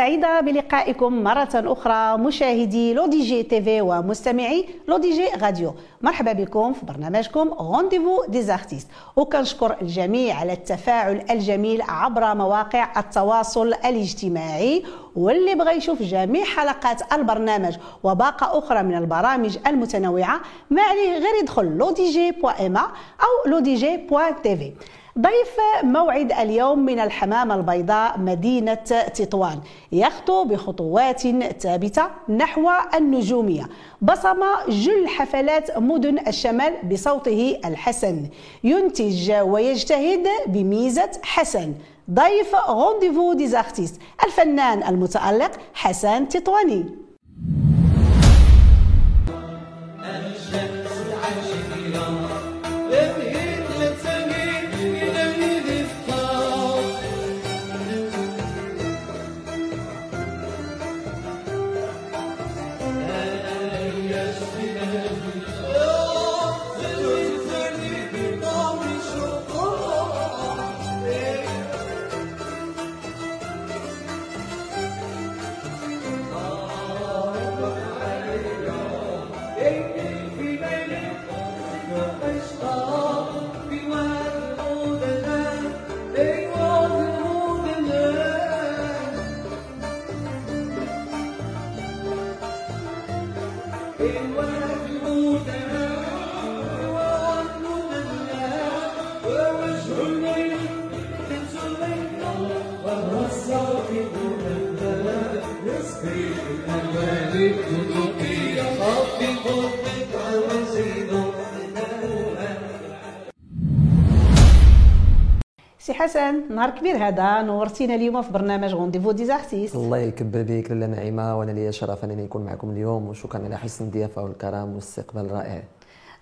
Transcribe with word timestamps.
سعيدة 0.00 0.40
بلقائكم 0.40 1.22
مرة 1.22 1.48
أخرى 1.54 2.18
مشاهدي 2.18 2.94
L'ODJ 2.94 3.42
TV 3.42 3.80
ومستمعي 3.80 4.64
L'ODJ 4.88 5.28
Radio. 5.42 5.74
مرحبا 6.02 6.32
بكم 6.32 6.72
في 6.72 6.86
برنامجكم 6.86 7.48
Rendez-vous 7.60 8.24
des 8.28 8.44
artistes 8.44 8.88
وكنشكر 9.16 9.76
الجميع 9.82 10.36
على 10.36 10.52
التفاعل 10.52 11.24
الجميل 11.30 11.82
عبر 11.82 12.34
مواقع 12.34 13.00
التواصل 13.00 13.66
الاجتماعي. 13.66 14.82
واللي 15.16 15.54
بغى 15.54 15.72
يشوف 15.76 16.02
جميع 16.02 16.44
حلقات 16.44 17.12
البرنامج 17.12 17.76
وباقة 18.04 18.58
أخرى 18.58 18.82
من 18.82 18.96
البرامج 18.96 19.58
المتنوعة 19.66 20.40
ما 20.70 20.82
عليه 20.82 21.12
غير 21.12 21.42
يدخل 21.42 21.78
إما 22.66 22.80
أو 23.20 23.50
في 23.50 24.72
ضيف 25.18 25.56
موعد 25.82 26.32
اليوم 26.32 26.78
من 26.78 27.00
الحمامة 27.00 27.54
البيضاء 27.54 28.18
مدينة 28.18 28.74
تطوان 29.14 29.60
يخطو 29.92 30.44
بخطوات 30.44 31.22
ثابتة 31.60 32.02
نحو 32.28 32.68
النجومية 32.94 33.68
بصم 34.02 34.42
جل 34.68 35.08
حفلات 35.08 35.78
مدن 35.78 36.18
الشمال 36.28 36.74
بصوته 36.92 37.60
الحسن 37.64 38.28
ينتج 38.64 39.32
ويجتهد 39.32 40.26
بميزة 40.46 41.10
حسن. 41.22 41.74
ضيف 42.12 42.54
Rendez-vous 42.68 43.32
des 43.32 43.50
artistes 43.50 44.00
الفنان 44.24 44.82
المتألق 44.82 45.50
حسن 45.74 46.28
تطواني. 46.28 46.99
سي 115.82 115.94
حسن 115.94 116.54
نهار 116.54 116.70
كبير 116.70 116.96
هذا. 116.96 117.42
نورتينا 117.42 117.94
اليوم 117.94 118.22
في 118.22 118.32
برنامج 118.32 118.72
Rendez-vous 118.72 119.12
des 119.12 119.29
artistes 119.29 119.74
الله 119.74 119.98
يكبر 119.98 120.42
بك 120.42 120.70
لاله 120.70 120.86
نعيمة 120.86 121.38
وأنا 121.38 121.50
لي 121.50 121.72
شرف 121.72 122.04
أنني 122.04 122.24
نكون 122.24 122.44
معكم 122.44 122.70
اليوم 122.70 123.08
وشكرا 123.08 123.44
على 123.44 123.58
حسن 123.58 123.84
الضيافة 123.84 124.22
والكرم 124.22 124.68
والاستقبال 124.68 125.26
الرائع. 125.26 125.62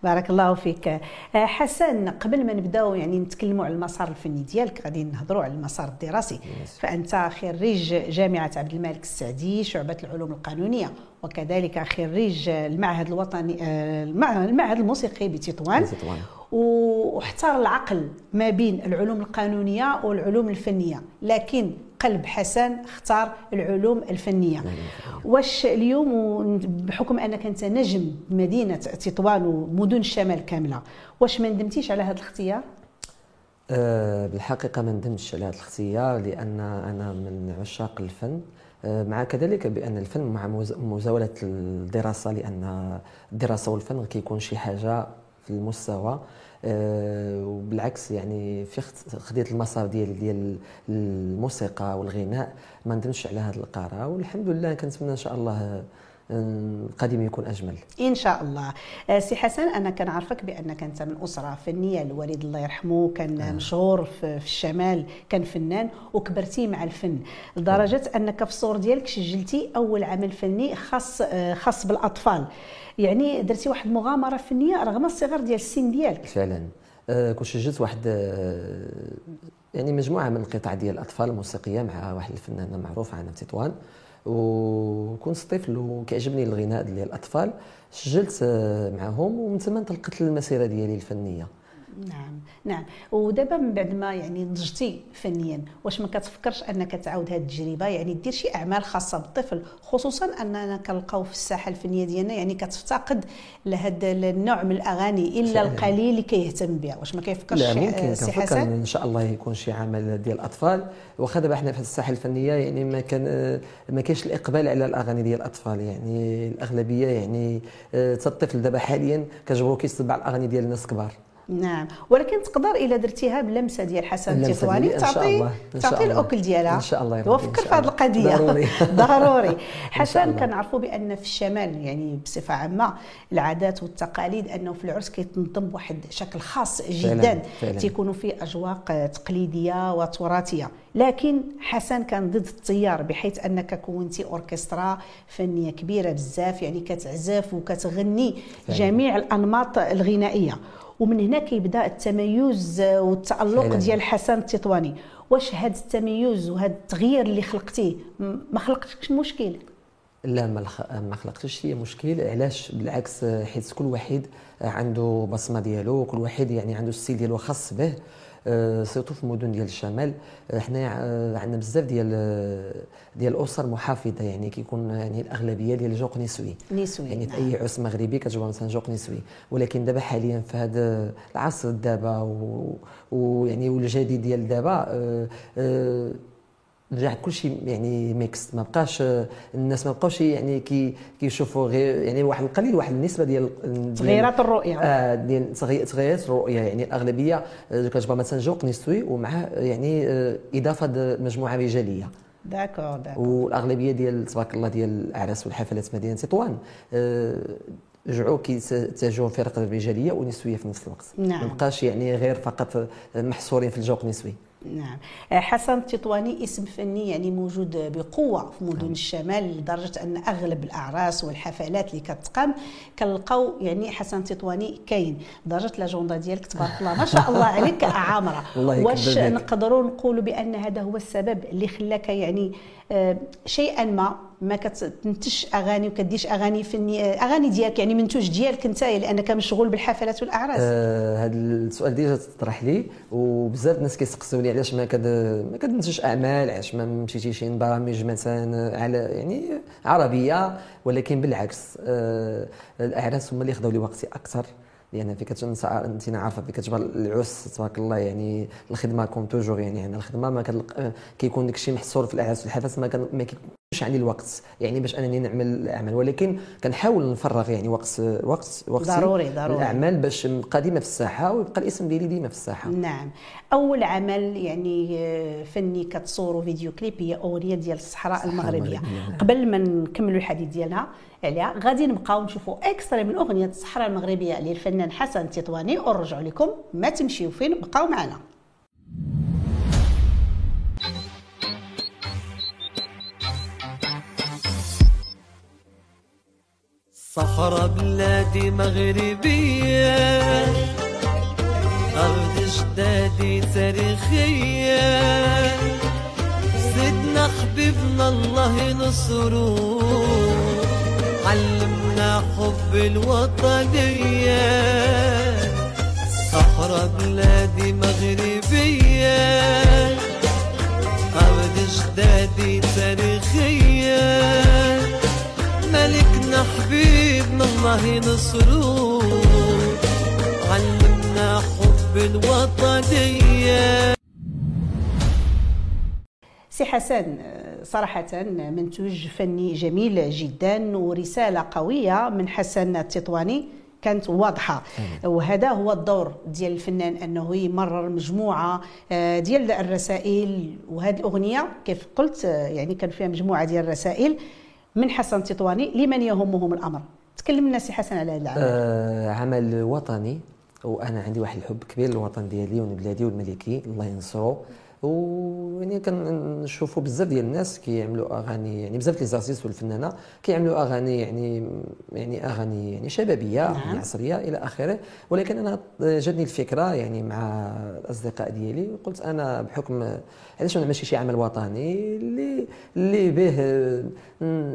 بارك 0.03 0.31
الله 0.31 0.55
فيك. 0.55 0.89
آه، 0.89 1.01
حسن 1.35 2.09
قبل 2.09 2.47
ما 2.47 2.53
نبداو 2.53 2.95
يعني 2.95 3.19
نتكلموا 3.19 3.65
على 3.65 3.75
المسار 3.75 4.09
الفني 4.09 4.43
ديالك 4.43 4.83
غادي 4.85 5.05
نهضروا 5.05 5.43
على 5.43 5.53
المسار 5.53 5.89
الدراسي. 5.89 6.41
فأنت 6.81 7.31
خريج 7.41 7.95
جامعة 7.95 8.51
عبد 8.57 8.75
الملك 8.75 9.03
السعدي 9.03 9.65
شعبة 9.65 9.97
العلوم 10.05 10.33
القانونية 10.33 10.91
وكذلك 11.23 11.79
خريج 11.93 12.49
المعهد 12.49 13.07
الوطني 13.07 13.59
آه، 13.63 14.05
المعهد 14.05 14.79
الموسيقي 14.79 15.29
بتطوان. 15.29 15.85
تطوان. 15.85 16.19
واحتار 16.53 17.61
العقل 17.61 18.09
ما 18.33 18.51
بين 18.51 18.83
العلوم 18.87 19.21
القانونية 19.21 20.01
والعلوم 20.05 20.49
الفنية. 20.49 21.03
لكن 21.23 21.73
قلب 22.01 22.27
حسن 22.27 22.73
اختار 22.73 23.33
العلوم 23.53 23.99
الفنية. 24.11 24.65
واش 25.25 25.67
اليوم 25.67 26.59
بحكم 26.59 27.19
أنك 27.19 27.47
أنت 27.47 27.65
نجم 27.65 28.15
مدينة 28.31 28.77
تطوان 28.77 29.47
ومدن 29.47 29.97
الشمال 29.97 30.45
كاملة 30.45 30.83
واش 31.21 31.41
ما 31.41 31.49
ندمتيش 31.49 31.91
على 31.91 32.03
هذا 32.03 32.13
الاختيار؟ 32.13 32.63
أه 33.71 34.27
بالحقيقة 34.27 34.83
ما 34.83 34.93
ندمتش 34.93 35.35
على 35.35 35.45
هذا 35.45 35.55
الاختيار 35.55 36.19
لأن 36.19 36.61
أنا 36.61 37.13
من 37.13 37.55
عشاق 37.61 38.01
الفن. 38.01 38.41
أه 38.85 39.03
مع 39.03 39.25
كذلك 39.25 39.67
بأن 39.67 39.99
الفن 39.99 40.21
مع 40.21 40.47
مزاولة 40.79 41.35
الدراسة 41.43 42.33
لأن 42.33 42.99
الدراسه 43.33 43.73
والفن 43.73 44.05
كيكون 44.05 44.41
شي 44.41 44.57
حاجة 44.57 45.07
في 45.49 45.55
المستوى 45.55 46.21
أه 46.65 47.45
وبالعكس 47.45 48.11
يعني 48.11 48.65
في 48.65 48.81
خديت 49.19 49.53
المسار 49.53 49.87
ديال 49.87 50.19
ديال 50.19 50.59
الموسيقى 50.89 51.99
والغناء 51.99 52.55
ما 52.87 52.95
ندمش 52.95 53.27
على 53.27 53.41
هذا 53.41 53.57
القرار 53.57 54.09
والحمد 54.09 54.49
لله 54.49 54.75
كنتمنى 54.75 55.11
إن 55.13 55.17
شاء 55.17 55.35
الله 55.35 55.85
القادم 56.31 57.23
يكون 57.27 57.45
أجمل. 57.45 57.75
إن 58.01 58.15
شاء 58.15 58.43
الله. 58.43 58.73
آه، 59.11 59.19
سي 59.19 59.37
حسن 59.37 59.63
أنا 59.69 59.91
كنعرفك 59.91 60.45
بأنك 60.45 60.83
أنت 60.83 61.03
من 61.03 61.17
أسرة 61.23 61.59
فنية 61.67 62.03
الوالد 62.03 62.45
الله 62.45 62.59
يرحمه 62.59 63.11
كان 63.15 63.41
آه. 63.41 63.53
مشهور 63.53 64.05
في 64.05 64.37
الشمال 64.37 65.07
كان 65.29 65.43
فنان 65.43 65.89
وكبرتي 66.13 66.67
مع 66.67 66.85
الفن. 66.85 67.19
لدرجة 67.57 68.03
آه. 68.15 68.17
أنك 68.17 68.45
في 68.45 68.51
الصور 68.51 68.77
ديالك 68.77 69.07
سجلتي 69.09 69.71
أول 69.77 70.05
عمل 70.05 70.33
فني 70.33 70.75
خاص 70.75 71.21
آه، 71.23 71.55
خاص 71.55 71.87
بالأطفال. 71.87 72.45
يعني 72.99 73.43
درتي 73.43 73.69
واحد 73.69 73.87
المغامره 73.87 74.37
فنية 74.37 74.83
رغم 74.85 75.05
الصغر 75.05 75.41
ديال 75.41 75.55
السن 75.55 75.91
ديالك. 75.91 76.27
فعلا. 76.27 76.63
آه 77.11 77.33
كنت 77.33 77.47
سجلت 77.47 77.81
واحد 77.81 77.99
آه 78.07 78.89
يعني 79.75 79.93
مجموعة 79.93 80.29
من 80.29 80.37
القطع 80.37 80.75
ديال 80.75 80.95
الأطفال 80.95 81.29
الموسيقية 81.31 81.83
مع 81.83 82.13
واحد 82.13 82.33
الفنانة 82.33 82.77
معروفة 82.77 83.17
عنا 83.19 83.31
في 83.33 83.45
تطوان. 83.45 83.73
وكنت 84.27 85.37
طفل 85.37 85.77
وكيعجبني 85.77 86.43
الغناء 86.43 86.83
ديال 86.83 86.99
الأطفال 86.99 87.53
سجلت 87.91 88.39
معهم 88.99 89.39
ومن 89.41 89.59
ثم 89.59 89.77
انطلقت 89.77 90.21
المسيره 90.21 90.67
ديالي 90.67 90.95
الفنية. 90.95 91.47
نعم 92.07 92.41
نعم. 92.65 92.85
ودابا 93.13 93.57
من 93.57 93.75
بعد 93.75 93.95
ما 93.95 94.15
يعني 94.15 94.45
نضجتي 94.45 95.01
فنيا 95.13 95.61
واش 95.85 96.01
ما 96.01 96.07
كتفكرش 96.07 96.63
أنك 96.63 96.91
تعاود 96.91 97.31
هذه 97.31 97.37
التجربة؟ 97.37 97.87
يعني 97.87 98.15
دير 98.15 98.33
شي 98.33 98.55
أعمال 98.55 98.85
خاصة 98.85 99.19
بالطفل 99.19 99.63
خصوصا 99.83 100.27
أننا 100.41 100.77
كنلقاو 100.77 101.25
في 101.25 101.33
الساحة 101.33 101.69
الفنية 101.69 102.05
ديالنا 102.05 102.35
يعني 102.35 102.55
كتفتقد 102.55 103.25
لهذا 103.67 104.13
النوع 104.13 104.63
من 104.63 104.73
الأغاني 104.73 105.41
إلا 105.41 105.55
فعلا. 105.55 105.69
القليل 105.69 106.11
اللي 106.11 106.23
كيهتم 106.23 106.79
بها. 106.79 106.97
واش 106.97 107.15
ما 107.15 107.21
كيفكرش 107.21 107.61
لا 107.61 107.75
ممكن 107.75 108.15
سي 108.15 108.33
حسن؟ 108.33 108.59
إن 108.59 108.85
شاء 108.85 109.05
الله 109.05 109.23
يكون 109.23 109.55
شي 109.55 109.73
عمل 109.73 110.23
ديال 110.23 110.35
الأطفال. 110.35 110.87
واخا 111.19 111.41
دابا 111.41 111.57
حنا 111.57 111.73
في 111.73 111.81
الساحة 111.81 112.11
الفنية 112.11 112.53
يعني 112.53 112.85
ما 112.85 113.01
كان 113.01 113.25
ما 113.89 114.01
كاينش 114.01 114.27
الإقبال 114.27 114.69
على 114.69 114.87
الأغاني 114.87 115.23
ديال 115.23 115.41
الأطفال. 115.41 115.81
يعني 115.81 116.49
الأغلبية 116.49 117.07
يعني 117.07 117.61
الطفل 117.95 118.63
دابا 118.63 118.79
حاليا 118.79 119.25
كتجبرو 119.47 119.77
كيستبع 119.77 120.15
الأغاني 120.15 120.47
ديال 120.47 120.65
الناس 120.65 120.87
كبار 120.87 121.13
نعم. 121.49 121.89
ولكن 122.11 122.43
تقدر 122.43 122.71
الا 122.71 122.97
درتيها 122.97 123.41
بلمسة 123.41 123.85
ديال 123.85 124.05
حسن 124.05 124.45
التطواني 124.45 124.89
تعطي 124.89 125.49
تعطي 125.81 126.05
الاكل 126.05 126.41
ديالها. 126.41 126.75
إن 126.75 126.81
شاء 126.81 127.03
الله 127.03 127.29
وفكر 127.29 127.63
في 127.63 127.75
هذه 127.75 127.85
القضية. 127.85 128.37
ضروري. 128.37 128.69
ضروري. 129.07 129.57
حسن 129.99 130.33
كنعرفوا 130.33 130.79
بأن 130.79 131.15
في 131.17 131.23
الشمال 131.23 131.87
يعني 131.87 132.19
بصفة 132.25 132.55
عامة 132.55 132.95
العادات 133.33 133.83
والتقاليد 133.83 134.49
أنه 134.49 134.73
في 134.73 134.85
العرس 134.85 135.09
كيتنظم 135.09 135.67
بواحد 135.67 135.97
شكل 136.11 136.39
خاص 136.39 136.83
جدا. 136.89 137.43
تيكونوا 137.79 138.13
فيه 138.13 138.35
أجواق 138.41 139.09
تقليدية 139.15 139.95
وتراثية. 139.95 140.71
لكن 140.95 141.43
حسن 141.61 142.03
كان 142.03 142.31
ضد 142.31 142.47
التيار 142.47 143.03
بحيث 143.03 143.45
أنك 143.45 143.81
كونتي 143.81 144.25
أوركسترا 144.25 144.99
فنية 145.27 145.71
كبيرة 145.71 146.13
بزاف 146.13 146.63
يعني 146.63 146.81
كتعزف 146.81 147.55
وكتغني 147.55 148.39
جميع 148.69 149.17
الأنماط 149.17 149.79
الغنائية. 149.79 150.59
ومن 151.01 151.21
هنا 151.21 151.39
كيبدا 151.39 151.87
التميز 151.87 152.81
والتألق. 152.81 153.75
ديال 153.75 154.03
حسن 154.03 154.39
التطواني 154.39 154.95
واش 155.31 155.55
هذا 155.55 155.77
التميز 155.77 156.51
وهذا 156.51 156.73
التغيير 156.73 157.27
اللي 157.27 157.43
خلقتيه 157.43 157.95
ما 158.53 158.59
خلقتكش 158.59 159.11
مشكل 159.11 159.57
لا 160.25 160.47
ما. 160.47 160.65
ما 161.09 161.17
خلقتش 161.17 161.67
هي 161.67 161.75
مشكل 161.75 162.21
علاش 162.21 162.73
بالعكس 162.73 163.25
حيت 163.25 163.73
كل 163.73 163.85
واحد 163.85 164.27
عنده 164.61 165.29
بصمة 165.31 165.61
ديالو 165.61 166.05
كل 166.05 166.19
واحد 166.19 166.51
يعني 166.51 166.75
عنده 166.75 166.93
style 166.93 167.17
ديالو 167.17 167.37
خاص 167.37 167.75
به 167.75 167.95
surtout 168.85 169.15
في 169.15 169.25
المدن 169.25 169.53
ديال 169.53 169.65
الشمال. 169.65 170.13
آه، 170.51 170.59
حنايا 170.59 170.95
آه، 170.97 171.39
عندنا 171.39 171.57
بزاف 171.57 171.85
ديال 171.85 172.11
آه، 172.15 172.75
ديال 173.17 173.35
الاسر 173.35 173.67
محافظة 173.67 174.25
يعني 174.25 174.51
كيكون 174.51 174.91
يعني 174.91 175.21
الأغلبية 175.21 175.75
ديال 175.75 175.91
الجوق 175.91 176.19
نسوي. 176.19 176.57
نسوي. 176.73 177.09
يعني 177.09 177.27
في. 177.27 177.37
أي 177.37 177.57
عرس 177.57 177.79
مغربي 177.81 178.19
كتجبر 178.19 178.49
مثلا 178.49 178.69
جوق 178.69 178.91
نسوي. 178.91 179.19
ولكن 179.51 179.85
دابا 179.85 180.01
حاليا 180.01 180.41
في 180.41 180.57
هذا 180.57 181.13
العصر 181.33 181.71
دابا 181.71 182.19
ويعني 183.13 183.69
والجديد 183.69 184.23
ديال 184.23 184.49
دابا 184.49 184.89
آه، 186.93 186.95
آه، 186.95 186.99
رجع 186.99 187.15
كلشي 187.15 187.53
يعني 187.67 188.15
mix 188.15 188.55
ما 188.55 188.63
بقاش 188.63 189.03
الناس 189.55 189.87
ما 189.87 189.93
بقاوش 189.93 190.21
يعني 190.21 190.61
كي 190.61 190.95
كيشوفوا 191.21 191.69
غير 191.69 192.03
يعني 192.03 192.23
واحد 192.23 192.45
القليل 192.45 192.75
واحد 192.75 192.93
النسبة 192.93 193.25
ديال 193.25 193.49
تغييرات 193.95 194.41
الرؤية. 194.41 194.79
آه 194.81 195.15
ديال 195.15 195.55
تغي- 195.55 195.85
تغيرات 195.85 196.25
الرؤية 196.25 196.61
يعني 196.61 196.85
الأغلبية 196.85 197.45
آه، 197.73 197.89
كتجبر 197.89 198.15
مثلا 198.15 198.39
جوق 198.39 198.65
نسوي 198.65 199.03
ومعه 199.03 199.47
يعني 199.55 200.07
آه، 200.09 200.39
إضافة 200.55 201.17
مجموعة 201.21 201.57
رجالية. 201.57 202.11
d'accord 202.45 202.97
d'accord. 202.97 203.29
والأغلبية 203.29 203.93
ديال 203.93 204.25
تبارك 204.25 204.55
الله 204.55 204.69
ديال 204.69 204.89
الأعراس 204.89 205.47
والحفلات 205.47 205.95
مدينة 205.95 206.15
تطوان 206.15 206.57
آه، 206.95 207.37
رجعوا 208.09 208.39
كيتجهوا 208.39 209.29
فرق 209.29 209.59
رجالية 209.59 210.13
ونسوية 210.13 210.57
في 210.57 210.69
نفس 210.69 210.83
الوقت. 210.87 211.05
نعم. 211.19 211.49
ما 211.49 211.55
بقاش 211.55 211.83
يعني 211.83 212.17
غير 212.17 212.35
فقط 212.35 212.89
محصورين 213.17 213.71
في 213.71 213.77
الجوق 213.79 214.01
النسوي 214.03 214.35
نعم 214.65 214.97
حسن 215.31 215.79
التطواني 215.79 216.45
اسم 216.45 216.65
فني 216.65 217.09
يعني 217.09 217.31
موجود 217.31 217.93
بقوة 217.97 218.51
في 218.59 218.65
نعم. 218.65 218.75
مدن 218.75 218.93
الشمال 218.93 219.59
لدرجة 219.59 220.03
أن 220.03 220.17
أغلب 220.29 220.65
الأعراس 220.65 221.25
والحفلات 221.25 221.91
اللي 221.91 222.01
كتقام 222.01 222.55
كنلقاو 222.99 223.55
يعني 223.61 223.91
حسن 223.91 224.19
التطواني 224.19 224.81
كاين 224.87 225.19
لدرجة 225.47 225.73
لاجوندا 225.79 226.17
ديالك 226.17 226.47
تبارك 226.47 226.73
الله 226.81 226.95
ما 226.95 227.05
شاء 227.05 227.31
الله 227.31 227.45
عليك 227.45 227.85
عامرة 228.09 228.45
الله 228.57 228.75
يكبر 228.75 228.91
واش. 228.91 229.19
نقدروا 229.19 229.83
نقولوا 229.83 230.23
بأن 230.23 230.55
هذا 230.55 230.83
هو 230.83 230.97
السبب 230.97 231.45
اللي 231.45 231.69
خلاك 231.69 232.09
يعني 232.09 232.53
آه، 232.93 233.17
شيئا 233.47 233.85
ما 233.85 234.28
ما 234.41 234.57
كتنتجش 234.57 235.47
أغاني 235.55 235.89
وكديش 235.89 236.27
أغاني 236.27 236.63
فني 236.63 237.05
آه، 237.05 237.25
أغاني 237.25 237.51
ديالك 237.51 237.79
يعني 237.79 237.95
منتوج 237.95 238.31
ديالك 238.31 238.67
أنت 238.67 238.85
لانك 238.85 239.31
مشغول 239.31 239.69
بالحفلات 239.69 240.23
والأعراس. 240.23 240.59
آه 240.61 241.25
هذا 241.25 241.35
السؤال 241.35 241.95
déjà 241.95 242.17
تطرح 242.17 242.65
لي 242.65 242.87
وبزاف 243.13 243.77
الناس 243.77 243.97
كيسقسوني 243.97 244.51
علاش 244.51 244.75
ما 244.75 244.85
كد 244.85 245.07
ما 245.53 245.59
كدنتجش 245.59 246.05
أعمال 246.05 246.51
علاش 246.51 246.75
ما 246.75 246.85
مشيتيش 246.85 247.45
برامج 247.45 248.05
مثلا 248.05 248.79
على 248.83 248.99
يعني 248.99 249.43
عربية 249.85 250.59
ولكن 250.85 251.21
بالعكس 251.21 251.79
آه 251.81 252.49
الأعراس 252.81 253.33
هما 253.33 253.43
اللي 253.43 253.55
خداو 253.55 253.71
لي 253.71 253.79
وقتي 253.79 254.07
أكثر. 254.07 254.47
لأن 254.93 255.15
في 255.15 255.25
كتنسى 255.25 255.67
أنت 255.67 256.09
عارفة 256.09 256.43
في 256.43 256.53
كتجبر 256.53 256.77
العرس 256.77 257.55
تبارك 257.57 257.79
الله 257.79 257.97
يعني 257.97 258.49
الخدمة 258.71 259.05
comme 259.05 259.27
toujours 259.27 259.61
يعني 259.61 259.81
عندنا 259.81 259.97
الخدمة 259.97 260.31
ما 260.31 260.63
كيكون 261.19 261.47
داكشي 261.47 261.73
محصور 261.73 262.07
في 262.07 262.15
الأعراس 262.15 262.43
والحفلات 262.43 262.79
ما 262.79 262.87
كان 262.87 263.07
ما 263.13 263.27
كيكونش 263.71 263.83
عندي 263.85 263.99
الوقت 263.99 264.43
يعني 264.61 264.81
باش 264.81 264.95
أنني 264.99 265.19
نعمل 265.19 265.47
الأعمال. 265.47 265.95
ولكن 265.95 266.39
كنحاول 266.65 267.11
نفرغ 267.11 267.51
يعني 267.51 267.69
وقت 267.69 268.01
وقت 268.25 268.65
وقتي 268.69 268.85
ضروري- 268.91 269.29
ضروري. 269.31 269.57
الأعمال 269.59 269.97
باش 269.97 270.27
نبقى 270.27 270.63
ديما 270.63 270.81
في 270.81 270.87
الساحة 270.87 271.33
ويبقى 271.33 271.61
الاسم 271.61 271.89
ديالي 271.89 272.07
ديما 272.07 272.29
في 272.29 272.35
الساحة. 272.35 272.71
نعم. 272.71 273.11
أول 273.53 273.83
عمل 273.83 274.37
يعني 274.37 274.97
آه، 274.99 275.43
فني 275.45 275.85
كتصوروا 275.85 276.43
فيديو 276.43 276.73
كليب 276.73 276.95
هي 276.99 277.15
اغنيه 277.17 277.55
ديال 277.55 277.77
الصحراء 277.77 278.27
المغربية. 278.27 278.59
المغربية، 278.59 278.79
نعم. 279.09 279.19
قبل 279.19 279.51
ما 279.51 279.59
نكملوا 279.59 280.17
الحديث 280.19 280.49
ديالها 280.49 280.89
عليها 281.25 281.55
غادي 281.65 281.87
نبقاو 281.87 282.23
نشوفوا 282.25 282.71
اكسترا 282.71 283.03
من 283.03 283.15
أغنية 283.17 283.47
الصحراء 283.47 283.87
المغربية 283.89 284.41
للفنان 284.41 284.93
حسن 284.93 285.21
التطواني 285.21 285.79
ونرجعوا 285.79 286.23
لكم 286.23 286.49
ما 286.75 286.91
تمشيو 286.91 287.31
فين 287.31 287.61
بقاو 287.61 287.87
معنا. 287.87 288.17
صحراء 297.19 297.67
بلادي 297.67 298.51
مغربية. 298.51 299.97
أرض 301.97 302.37
جدادي 302.55 303.41
تاريخية. 303.55 304.87
سيدنا 306.75 307.31
حبيبنا 307.37 308.09
الله 308.09 308.63
ينصرو 308.63 309.83
علمنا 311.27 312.23
حب 312.37 312.73
الوطنية. 312.75 314.47
صحراء 316.33 316.91
بلادي 316.99 317.73
مغربية. 317.73 319.19
أرض 321.27 321.57
جدادي 321.77 322.61
تاريخية. 322.61 323.99
حبيبنا 326.43 327.45
الله 327.45 327.87
ينصرو 327.87 329.03
علمنا 330.51 331.41
حب 331.41 331.97
الوطنية. 331.97 333.95
سي 336.51 336.65
حسن 336.65 337.19
صراحة 337.63 338.23
منتوج 338.33 339.07
فني 339.07 339.53
جميل 339.53 340.11
جدا 340.11 340.77
ورسالة 340.77 341.47
قوية 341.51 342.09
من 342.09 342.29
حسن 342.29 342.77
التطواني. 342.77 343.45
كانت 343.83 344.11
واضحة. 344.11 344.63
وهذا 345.05 345.49
هو 345.49 345.73
الدور 345.73 346.15
ديال 346.27 346.53
الفنان 346.53 346.97
أنه 346.97 347.37
يمرر 347.37 347.89
مجموعة 347.89 348.61
آه، 348.93 349.19
ديال 349.19 349.51
الرسائل. 349.51 350.57
وهذه 350.71 350.97
الأغنية 350.97 351.49
كيف 351.65 351.87
قلت 351.97 352.25
آه، 352.25 352.47
يعني 352.47 352.75
كان 352.75 352.91
فيها 352.91 353.09
مجموعة 353.09 353.45
ديال 353.45 353.65
الرسائل. 353.65 354.19
من 354.77 354.91
حسن 354.91 355.17
التطواني 355.17 355.71
لمن 355.75 356.03
يهمهم 356.03 356.55
الأمر. 356.55 356.81
تكلمنا 357.17 357.59
سي 357.59 357.73
حسن 357.73 357.97
على 357.97 358.13
هذا 358.13 358.23
العمل. 358.23 358.43
آه 358.43 359.11
عمل 359.11 359.63
وطني 359.63 360.21
وأنا 360.65 361.01
عندي 361.03 361.21
واحد 361.21 361.37
الحب 361.37 361.65
كبير 361.69 361.91
للوطن 361.91 362.29
ديالي 362.29 362.61
ولبلادي 362.61 363.05
والملكي 363.05 363.63
الله 363.67 363.85
ينصرو 363.85 364.37
ويعني 364.83 365.81
كنشوفوا 365.81 366.83
بزاف 366.83 367.09
ديال 367.09 367.25
الناس 367.25 367.59
كيعملوا 367.59 368.19
أغاني 368.19 368.63
يعني 368.63 368.79
بزاف 368.79 369.01
les 369.01 369.07
artistes 369.07 369.45
والفنانة 369.45 369.93
كيعملوا 370.23 370.63
أغاني 370.63 371.01
يعني 371.01 371.49
يعني 371.93 372.27
أغاني 372.27 372.73
يعني 372.73 372.89
شبابية 372.89 373.53
نعم. 373.53 373.79
عصرية 373.79 374.17
إلى 374.17 374.37
آخره 374.37 374.79
ولكن 375.11 375.39
أنا 375.39 375.59
جاتني 375.81 376.23
الفكرة 376.23 376.75
يعني 376.75 377.03
مع 377.03 377.53
الأصدقاء 377.85 378.31
ديالي 378.31 378.69
وقلت 378.73 379.01
أنا 379.01 379.43
بحكم 379.43 379.83
علاش 380.41 380.57
ما 380.57 380.63
نعملش 380.63 380.85
شي 380.85 380.97
عمل 380.97 381.15
وطني 381.15 381.97
اللي 381.97 382.47
اللي 382.77 383.11
به 383.11 383.39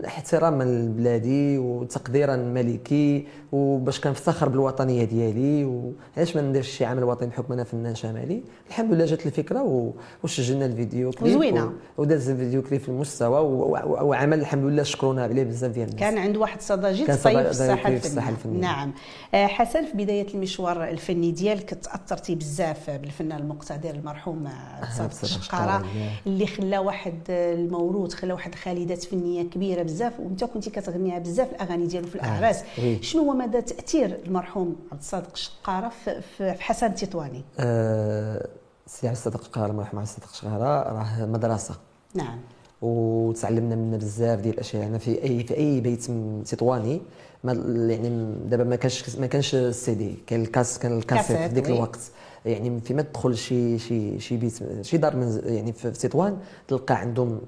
احتراما 0.06 0.63
لبلادي 0.63 1.58
وتقديرا 1.58 2.36
ملكي 2.36 3.27
وباش 3.57 4.00
كنفتخر 4.00 4.50
بالوطنية 4.50 5.03
ديالي 5.03 5.65
وعلاش 5.65 6.36
ما 6.36 6.41
نديرش 6.41 6.67
شي 6.69 6.86
عمل 6.86 7.03
وطني 7.03 7.27
بحكم 7.29 7.53
أنا 7.53 7.63
فنان 7.63 7.95
شمالي 7.95 8.43
الحمد 8.69 8.93
لله 8.93 9.05
جات 9.05 9.25
الفكرة 9.25 9.63
و- 9.63 9.91
وسجلنا 10.24 10.65
الفيديو 10.65 11.12
كليب 11.12 11.31
وزوينة. 11.36 11.65
و- 11.65 12.01
وداز 12.01 12.29
الفيديو 12.29 12.62
كليب 12.62 12.81
في 12.81 12.89
المستوى 12.89 13.39
و- 13.39 13.45
و- 13.45 14.03
وعمل 14.07 14.39
الحمد 14.39 14.63
لله 14.63 14.83
شكرونا 14.83 15.24
عليه 15.24 15.43
بزاف 15.43 15.72
ديال 15.72 15.88
الناس 15.89 16.00
كان 16.00 16.17
عنده 16.17 16.39
واحد 16.39 16.62
صدى 16.62 16.91
جد 16.93 17.12
صدى 17.12 17.33
في 17.43 17.50
الساحة 17.50 17.89
الفنية 17.89 18.29
الفنية. 18.29 18.60
نعم 18.62 18.93
آه، 19.33 19.48
حسن 19.48 19.86
في 19.86 19.93
بداية 19.98 20.27
المشوار 20.33 20.83
الفني 20.89 21.31
ديالك 21.31 21.69
تأثرتي 21.74 22.36
بزاف 22.36 22.89
بالفنان 22.89 23.39
المقتدر 23.39 23.89
المرحوم 23.89 24.50
صادق 24.98 25.12
الشقارة. 25.24 25.86
اللي 26.27 26.48
خلى 26.48 26.77
واحد 26.77 27.13
الموروث 27.29 28.13
خلى 28.13 28.33
واحد 28.33 28.55
خالدات 28.55 29.03
فنية 29.03 29.43
كبيرة 29.43 29.83
بزاف 29.83 30.19
وانت 30.19 30.43
كنتي 30.43 30.69
كتغنيها 30.69 31.19
بزاف 31.19 31.51
الأغاني 31.51 31.86
ديالو 31.86 32.07
في 32.07 32.15
الأعراس. 32.15 32.63
شنو 33.01 33.24
هو 33.24 33.33
مدى 33.43 33.62
تأثير 33.62 34.19
المرحوم 34.25 34.75
عبد 34.91 35.01
الصادق 35.01 35.31
الشقاره 35.33 35.91
في, 36.38 36.51
حسن 36.51 36.88
التطواني 36.88 37.43
آه 37.59 38.47
سي 38.88 39.07
عبد 39.07 39.17
الصادق 39.17 39.57
الله 39.57 39.79
يرحمه 39.79 40.00
عبد 40.00 40.09
الصادق 40.09 40.29
الشغاره 40.31 40.93
راه 40.93 41.25
مدرسة. 41.25 41.75
نعم. 42.15 42.39
وتعلمنا 42.81 43.75
منه 43.75 43.97
بزاف 43.97 44.39
ديال 44.39 44.53
الأشياء. 44.53 44.88
أنا 44.88 44.97
في 44.97 45.23
اي 45.23 45.43
في 45.43 45.57
أي 45.57 45.81
بيت 45.81 46.05
تطواني 46.45 47.01
ما 47.43 47.53
يعني 47.93 48.35
دابا 48.45 48.63
ما 48.63 48.75
كانش 48.75 49.15
ما 49.15 49.27
كانش 49.27 49.55
السي 49.55 49.95
دي 49.95 50.15
كان 50.27 50.41
الكاس 50.41 50.79
كان 50.79 50.97
الكاسيت 50.97 51.38
كاسيت، 51.38 51.53
في 51.53 51.55
ذاك. 51.55 51.69
الوقت. 51.69 52.00
يعني 52.45 52.79
فيما 52.81 53.01
تدخل 53.01 53.38
شي 53.38 53.79
شي 53.79 54.19
شي 54.19 54.38
بيت 54.38 54.81
شي 54.81 54.97
دار 54.97 55.15
من 55.15 55.41
يعني 55.45 55.73
في 55.73 55.91
في 55.93 56.07
تطوان 56.07 56.38
تلقى 56.67 56.95
عندهم 56.95 57.41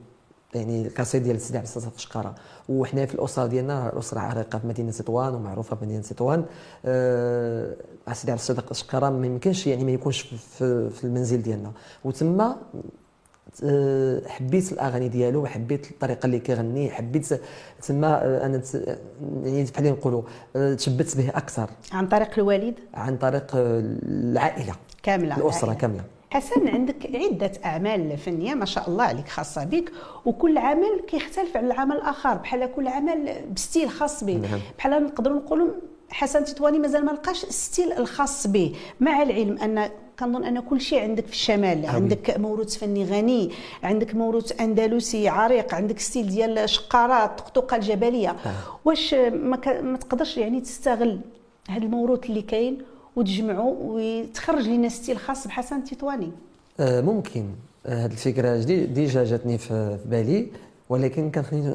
يعني 0.56 0.88
القصيد 0.88 1.24
ديال 1.24 1.42
سيدي 1.42 1.58
عبد 1.58 1.68
الستار 1.68 1.90
قشقره 1.90 2.36
وحنا 2.70 3.06
في 3.06 3.16
الأسرة 3.16 3.48
ديالنا 3.48 3.94
الأسرة 3.94 4.20
عريقه 4.20 4.60
في 4.60 4.68
مدينة 4.68 4.92
تطوان 4.92 5.34
ومعروفة 5.34 5.76
في 5.76 5.86
مدينة 5.86 6.02
تطوان 6.02 6.46
آه 6.86 7.76
سيدي 8.14 8.32
عبد 8.32 8.40
الصادق 8.42 8.70
قشقره 8.70 9.10
ما 9.10 9.28
يمكنش 9.28 9.68
يعني 9.68 9.84
ما 9.84 9.92
يكونش 9.92 10.22
في, 10.22 10.90
في 10.90 11.04
المنزل 11.04 11.42
ديالنا. 11.42 11.72
وتما 12.04 12.56
آه، 13.64 14.22
حبيت 14.28 14.72
الأغاني 14.72 15.10
ديالو 15.10 15.44
وحبيت 15.44 15.92
الطريقة 15.92 16.26
اللي 16.26 16.40
كيغني 16.40 16.92
حبيت 16.92 17.28
تما 17.88 18.26
آه، 18.26 18.46
أنا 18.46 18.62
يعني 19.44 19.64
بحال 19.64 19.86
نقولوا 19.86 20.22
آه، 20.56 20.74
تشبت 20.74 21.18
به 21.18 21.30
أكثر. 21.30 21.70
عن 21.92 22.08
طريق 22.08 22.30
الوالد؟ 22.38 22.76
عن 22.94 23.18
طريق 23.18 23.48
العائلة. 23.56 24.76
كاملة 25.04 25.38
الأسرة 25.38 25.64
العائلة. 25.64 25.82
كاملة. 25.82 26.04
حسن 26.36 26.68
عندك 26.68 27.16
عدة 27.16 27.52
أعمال 27.66 28.18
فنية 28.18 28.54
ما 28.54 28.66
شاء 28.66 28.90
الله 28.90 29.04
عليك 29.04 29.28
خاصة 29.28 29.64
بك 29.64 29.92
وكل 30.26 30.58
عمل 30.58 31.02
كيختلف 31.08 31.58
على 31.58 31.68
العمل 31.68 31.96
الآخر. 31.96 32.34
بحال 32.34 32.72
كل 32.76 32.88
عمل 32.88 33.34
ب 33.56 33.62
style 33.62 33.90
خاص 33.90 34.24
به. 34.24 34.34
نعم. 34.34 34.60
بحال 34.78 35.04
نقدروا 35.04 35.38
نقولوا 35.38 35.68
حسن 36.10 36.46
تطواني 36.46 36.80
مازال 36.80 37.06
ما 37.06 37.12
لقاش 37.12 37.44
ال 37.44 37.52
style 37.52 37.94
الخاص 37.94 38.48
به. 38.48 38.76
مع 39.00 39.22
العلم 39.22 39.58
أن 39.58 39.90
كنظن 40.20 40.44
أن 40.44 40.60
كل 40.60 40.82
شيء 40.82 41.02
عندك 41.02 41.26
في 41.26 41.32
الشمال. 41.34 41.86
عندك 41.86 42.40
موروث 42.40 42.78
فني 42.78 43.06
غني 43.06 43.52
عندك 43.84 44.16
موروث 44.16 44.62
أندلسي 44.62 45.30
عريق 45.30 45.74
عندك 45.74 46.00
style 46.00 46.28
ديال 46.28 46.70
شقارات 46.70 47.40
الطقطقه 47.40 47.76
الجبلية. 47.76 48.36
واش 48.86 49.14
ما, 49.14 49.56
ك... 49.56 49.68
ما 49.68 49.98
تقدرش 49.98 50.38
يعني 50.38 50.62
تستغل 50.62 51.20
هذا 51.70 51.84
الموروث 51.84 52.26
اللي 52.26 52.42
كاين 52.42 52.78
وتجمعه 53.16 53.78
وتخرج 53.82 54.68
لنا 54.68 54.90
style 54.90 55.18
خاص 55.18 55.48
بحسن 55.48 55.76
التطواني 55.76 56.32
آه، 56.80 57.02
ممكن. 57.02 57.46
هذه 57.86 58.12
الفكرة 58.12 58.58
جدي 58.58 58.86
déjà 58.86 59.24
جاتني 59.24 59.58
في 59.58 59.98
بالي 60.06 60.48
ولكن 60.90 61.30
كان 61.32 61.44
خليني 61.44 61.74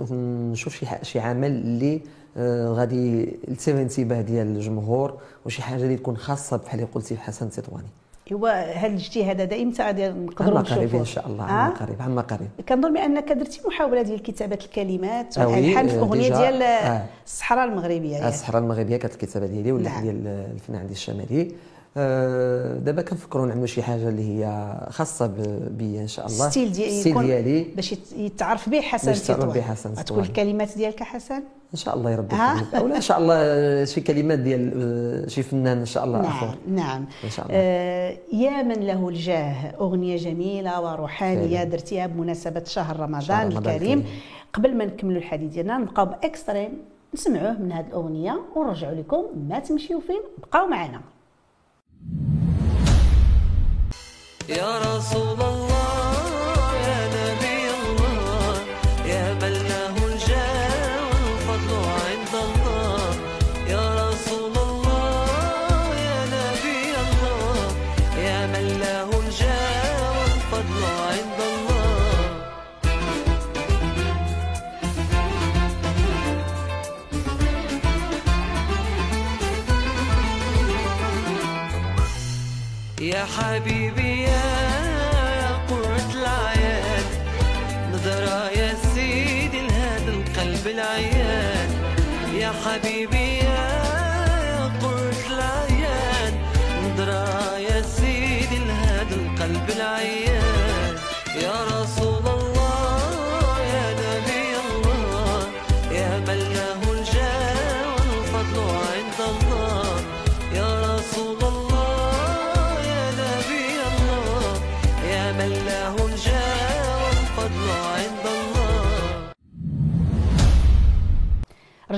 نشوف 0.53 0.75
شي 0.77 0.87
شي 1.03 1.21
عمل 1.21 1.51
اللي 1.51 2.01
آه، 2.37 2.69
غادي 2.69 3.21
يلتفت 3.49 3.69
الانتباه 3.69 4.21
ديال 4.21 4.47
الجمهور 4.47 5.19
وشي 5.47 5.63
حاجة 5.63 5.83
اللي 5.83 5.97
تكون 5.97 6.17
خاصة 6.17 6.57
بحال 6.57 6.81
اللي 6.81 6.91
قلتي 6.95 7.15
بحسن 7.15 7.47
التطواني 7.47 7.89
هو 8.33 8.47
هذا 8.47 8.87
الاجتهاد 8.87 9.41
هذا 9.41 9.57
إمتى 9.57 9.83
غادي 9.83 10.09
نقدروا 10.09 10.59
عما 10.59 10.69
قريب 10.69 10.95
إن 10.95 11.05
شاء 11.05 11.27
الله 11.27 11.45
آه؟ 11.45 11.49
عما 11.49 11.75
قريب 11.75 12.03
عما 12.03 12.23
قريب 12.23 12.49
كنظن 12.69 12.93
بأنك 12.93 13.33
درتي 13.33 13.61
محاولة 13.67 14.03
ديال 14.03 14.23
كتابة 14.23 14.59
الكلمات 14.65 15.39
آه 15.39 15.47
oui، 15.47 15.55
والالحان 15.55 15.89
في 15.89 15.97
آه، 15.97 16.01
أغنية 16.01 16.29
ديال 16.29 16.63
آه. 16.63 17.05
الصحراء 17.27 17.65
المغربية 17.65 18.13
يعني. 18.13 18.29
الصحراء 18.29 18.63
المغربية 18.63 18.97
كانت 18.97 19.15
الكتابة 19.15 19.47
ديالي 19.47 19.73
ولا 19.73 19.89
نعم. 19.89 20.03
ديال 20.03 20.27
الفنان 20.27 20.81
عندي 20.81 20.93
الشمالي 20.93 21.43
آه، 21.43 21.49
دابا 21.97 23.03
كنفكروا 23.03 23.47
نعملوا 23.47 23.67
شي 23.67 23.83
حاجة 23.83 24.09
اللي 24.09 24.23
هي 24.45 24.75
خاصة 24.91 25.27
ب- 25.27 25.79
بي 25.79 26.01
إن 26.01 26.09
شاء 26.09 26.27
الله 26.27 26.51
style 26.51 26.73
ديال 26.73 26.89
ال 26.89 26.93
style 26.93 27.13
يكون 27.13 27.27
ديالي 27.27 27.65
باش 27.77 27.93
يت- 27.93 28.13
يتعرف 28.17 28.69
به 28.69 28.81
حسن 28.81 29.07
باش 29.09 29.25
يتعرف 29.31 29.55
به 29.55 29.61
حسن 29.61 29.91
التطواني. 29.91 30.27
الكلمات 30.29 30.77
ديالك 30.77 31.03
حسن 31.03 31.35
إن 31.75 31.79
شاء 31.79 31.97
الله 31.97 32.11
يا 32.11 32.17
ربي 32.17 32.37
ها؟ 32.37 32.53
يخليك. 32.55 32.75
أولا 32.83 32.97
إن 32.97 33.01
شاء 33.01 33.19
الله 33.19 33.35
آه، 33.37 33.85
شي 33.85 34.01
كلمات 34.01 34.39
ديال 34.39 34.73
آه، 35.25 35.29
شي 35.29 35.43
فنان 35.43 35.79
إن 35.79 35.85
شاء 35.87 36.05
الله 36.05 36.19
نعم 36.21 36.27
اخر 36.31 36.55
نعم 36.69 37.05
إن 37.25 37.31
شاء 37.31 37.47
الله. 37.47 37.57
آه 37.59 38.17
يا 38.33 38.63
من 38.63 38.87
له 38.87 39.09
الجاه 39.09 39.71
أغنية 39.81 40.17
جميلة 40.17 40.81
وروحانية 40.81 41.57
فعلا. 41.59 41.71
درتيها 41.71 42.07
بمناسبة 42.07 42.65
شهر 42.65 43.01
رمضان, 43.01 43.21
شهر 43.21 43.45
رمضان 43.47 43.75
الكريم. 43.75 44.05
قبل 44.53 44.77
ما 44.77 44.85
نكملوا 44.85 45.19
الحديث 45.19 45.53
ديالنا 45.53 45.79
نبقاو 45.79 46.05
بإكستريم 46.07 46.71
نسمعوه 47.15 47.53
من 47.59 47.73
هذه 47.73 47.87
الأغنية 47.87 48.41
ونرجعوا 48.57 48.95
لكم 48.95 49.25
ما 49.49 49.59
تمشيو 49.59 50.01
فين 50.01 50.21
بقاو 50.39 50.67
معنا 50.67 51.01
يا 54.49 54.79
رسول 54.79 55.41
الله 55.41 55.70
يا 83.21 83.27
حبيبي 83.27 84.23
يا 84.23 84.51
قرة 85.71 86.11
العيان. 86.15 87.05
نظرة 87.93 88.51
يا 88.51 88.75
سيدي 88.95 89.61
لهذا 89.61 90.11
القلب 90.11 90.67
العيان. 90.67 91.71
يا 92.35 92.53
حبيبي 92.65 93.20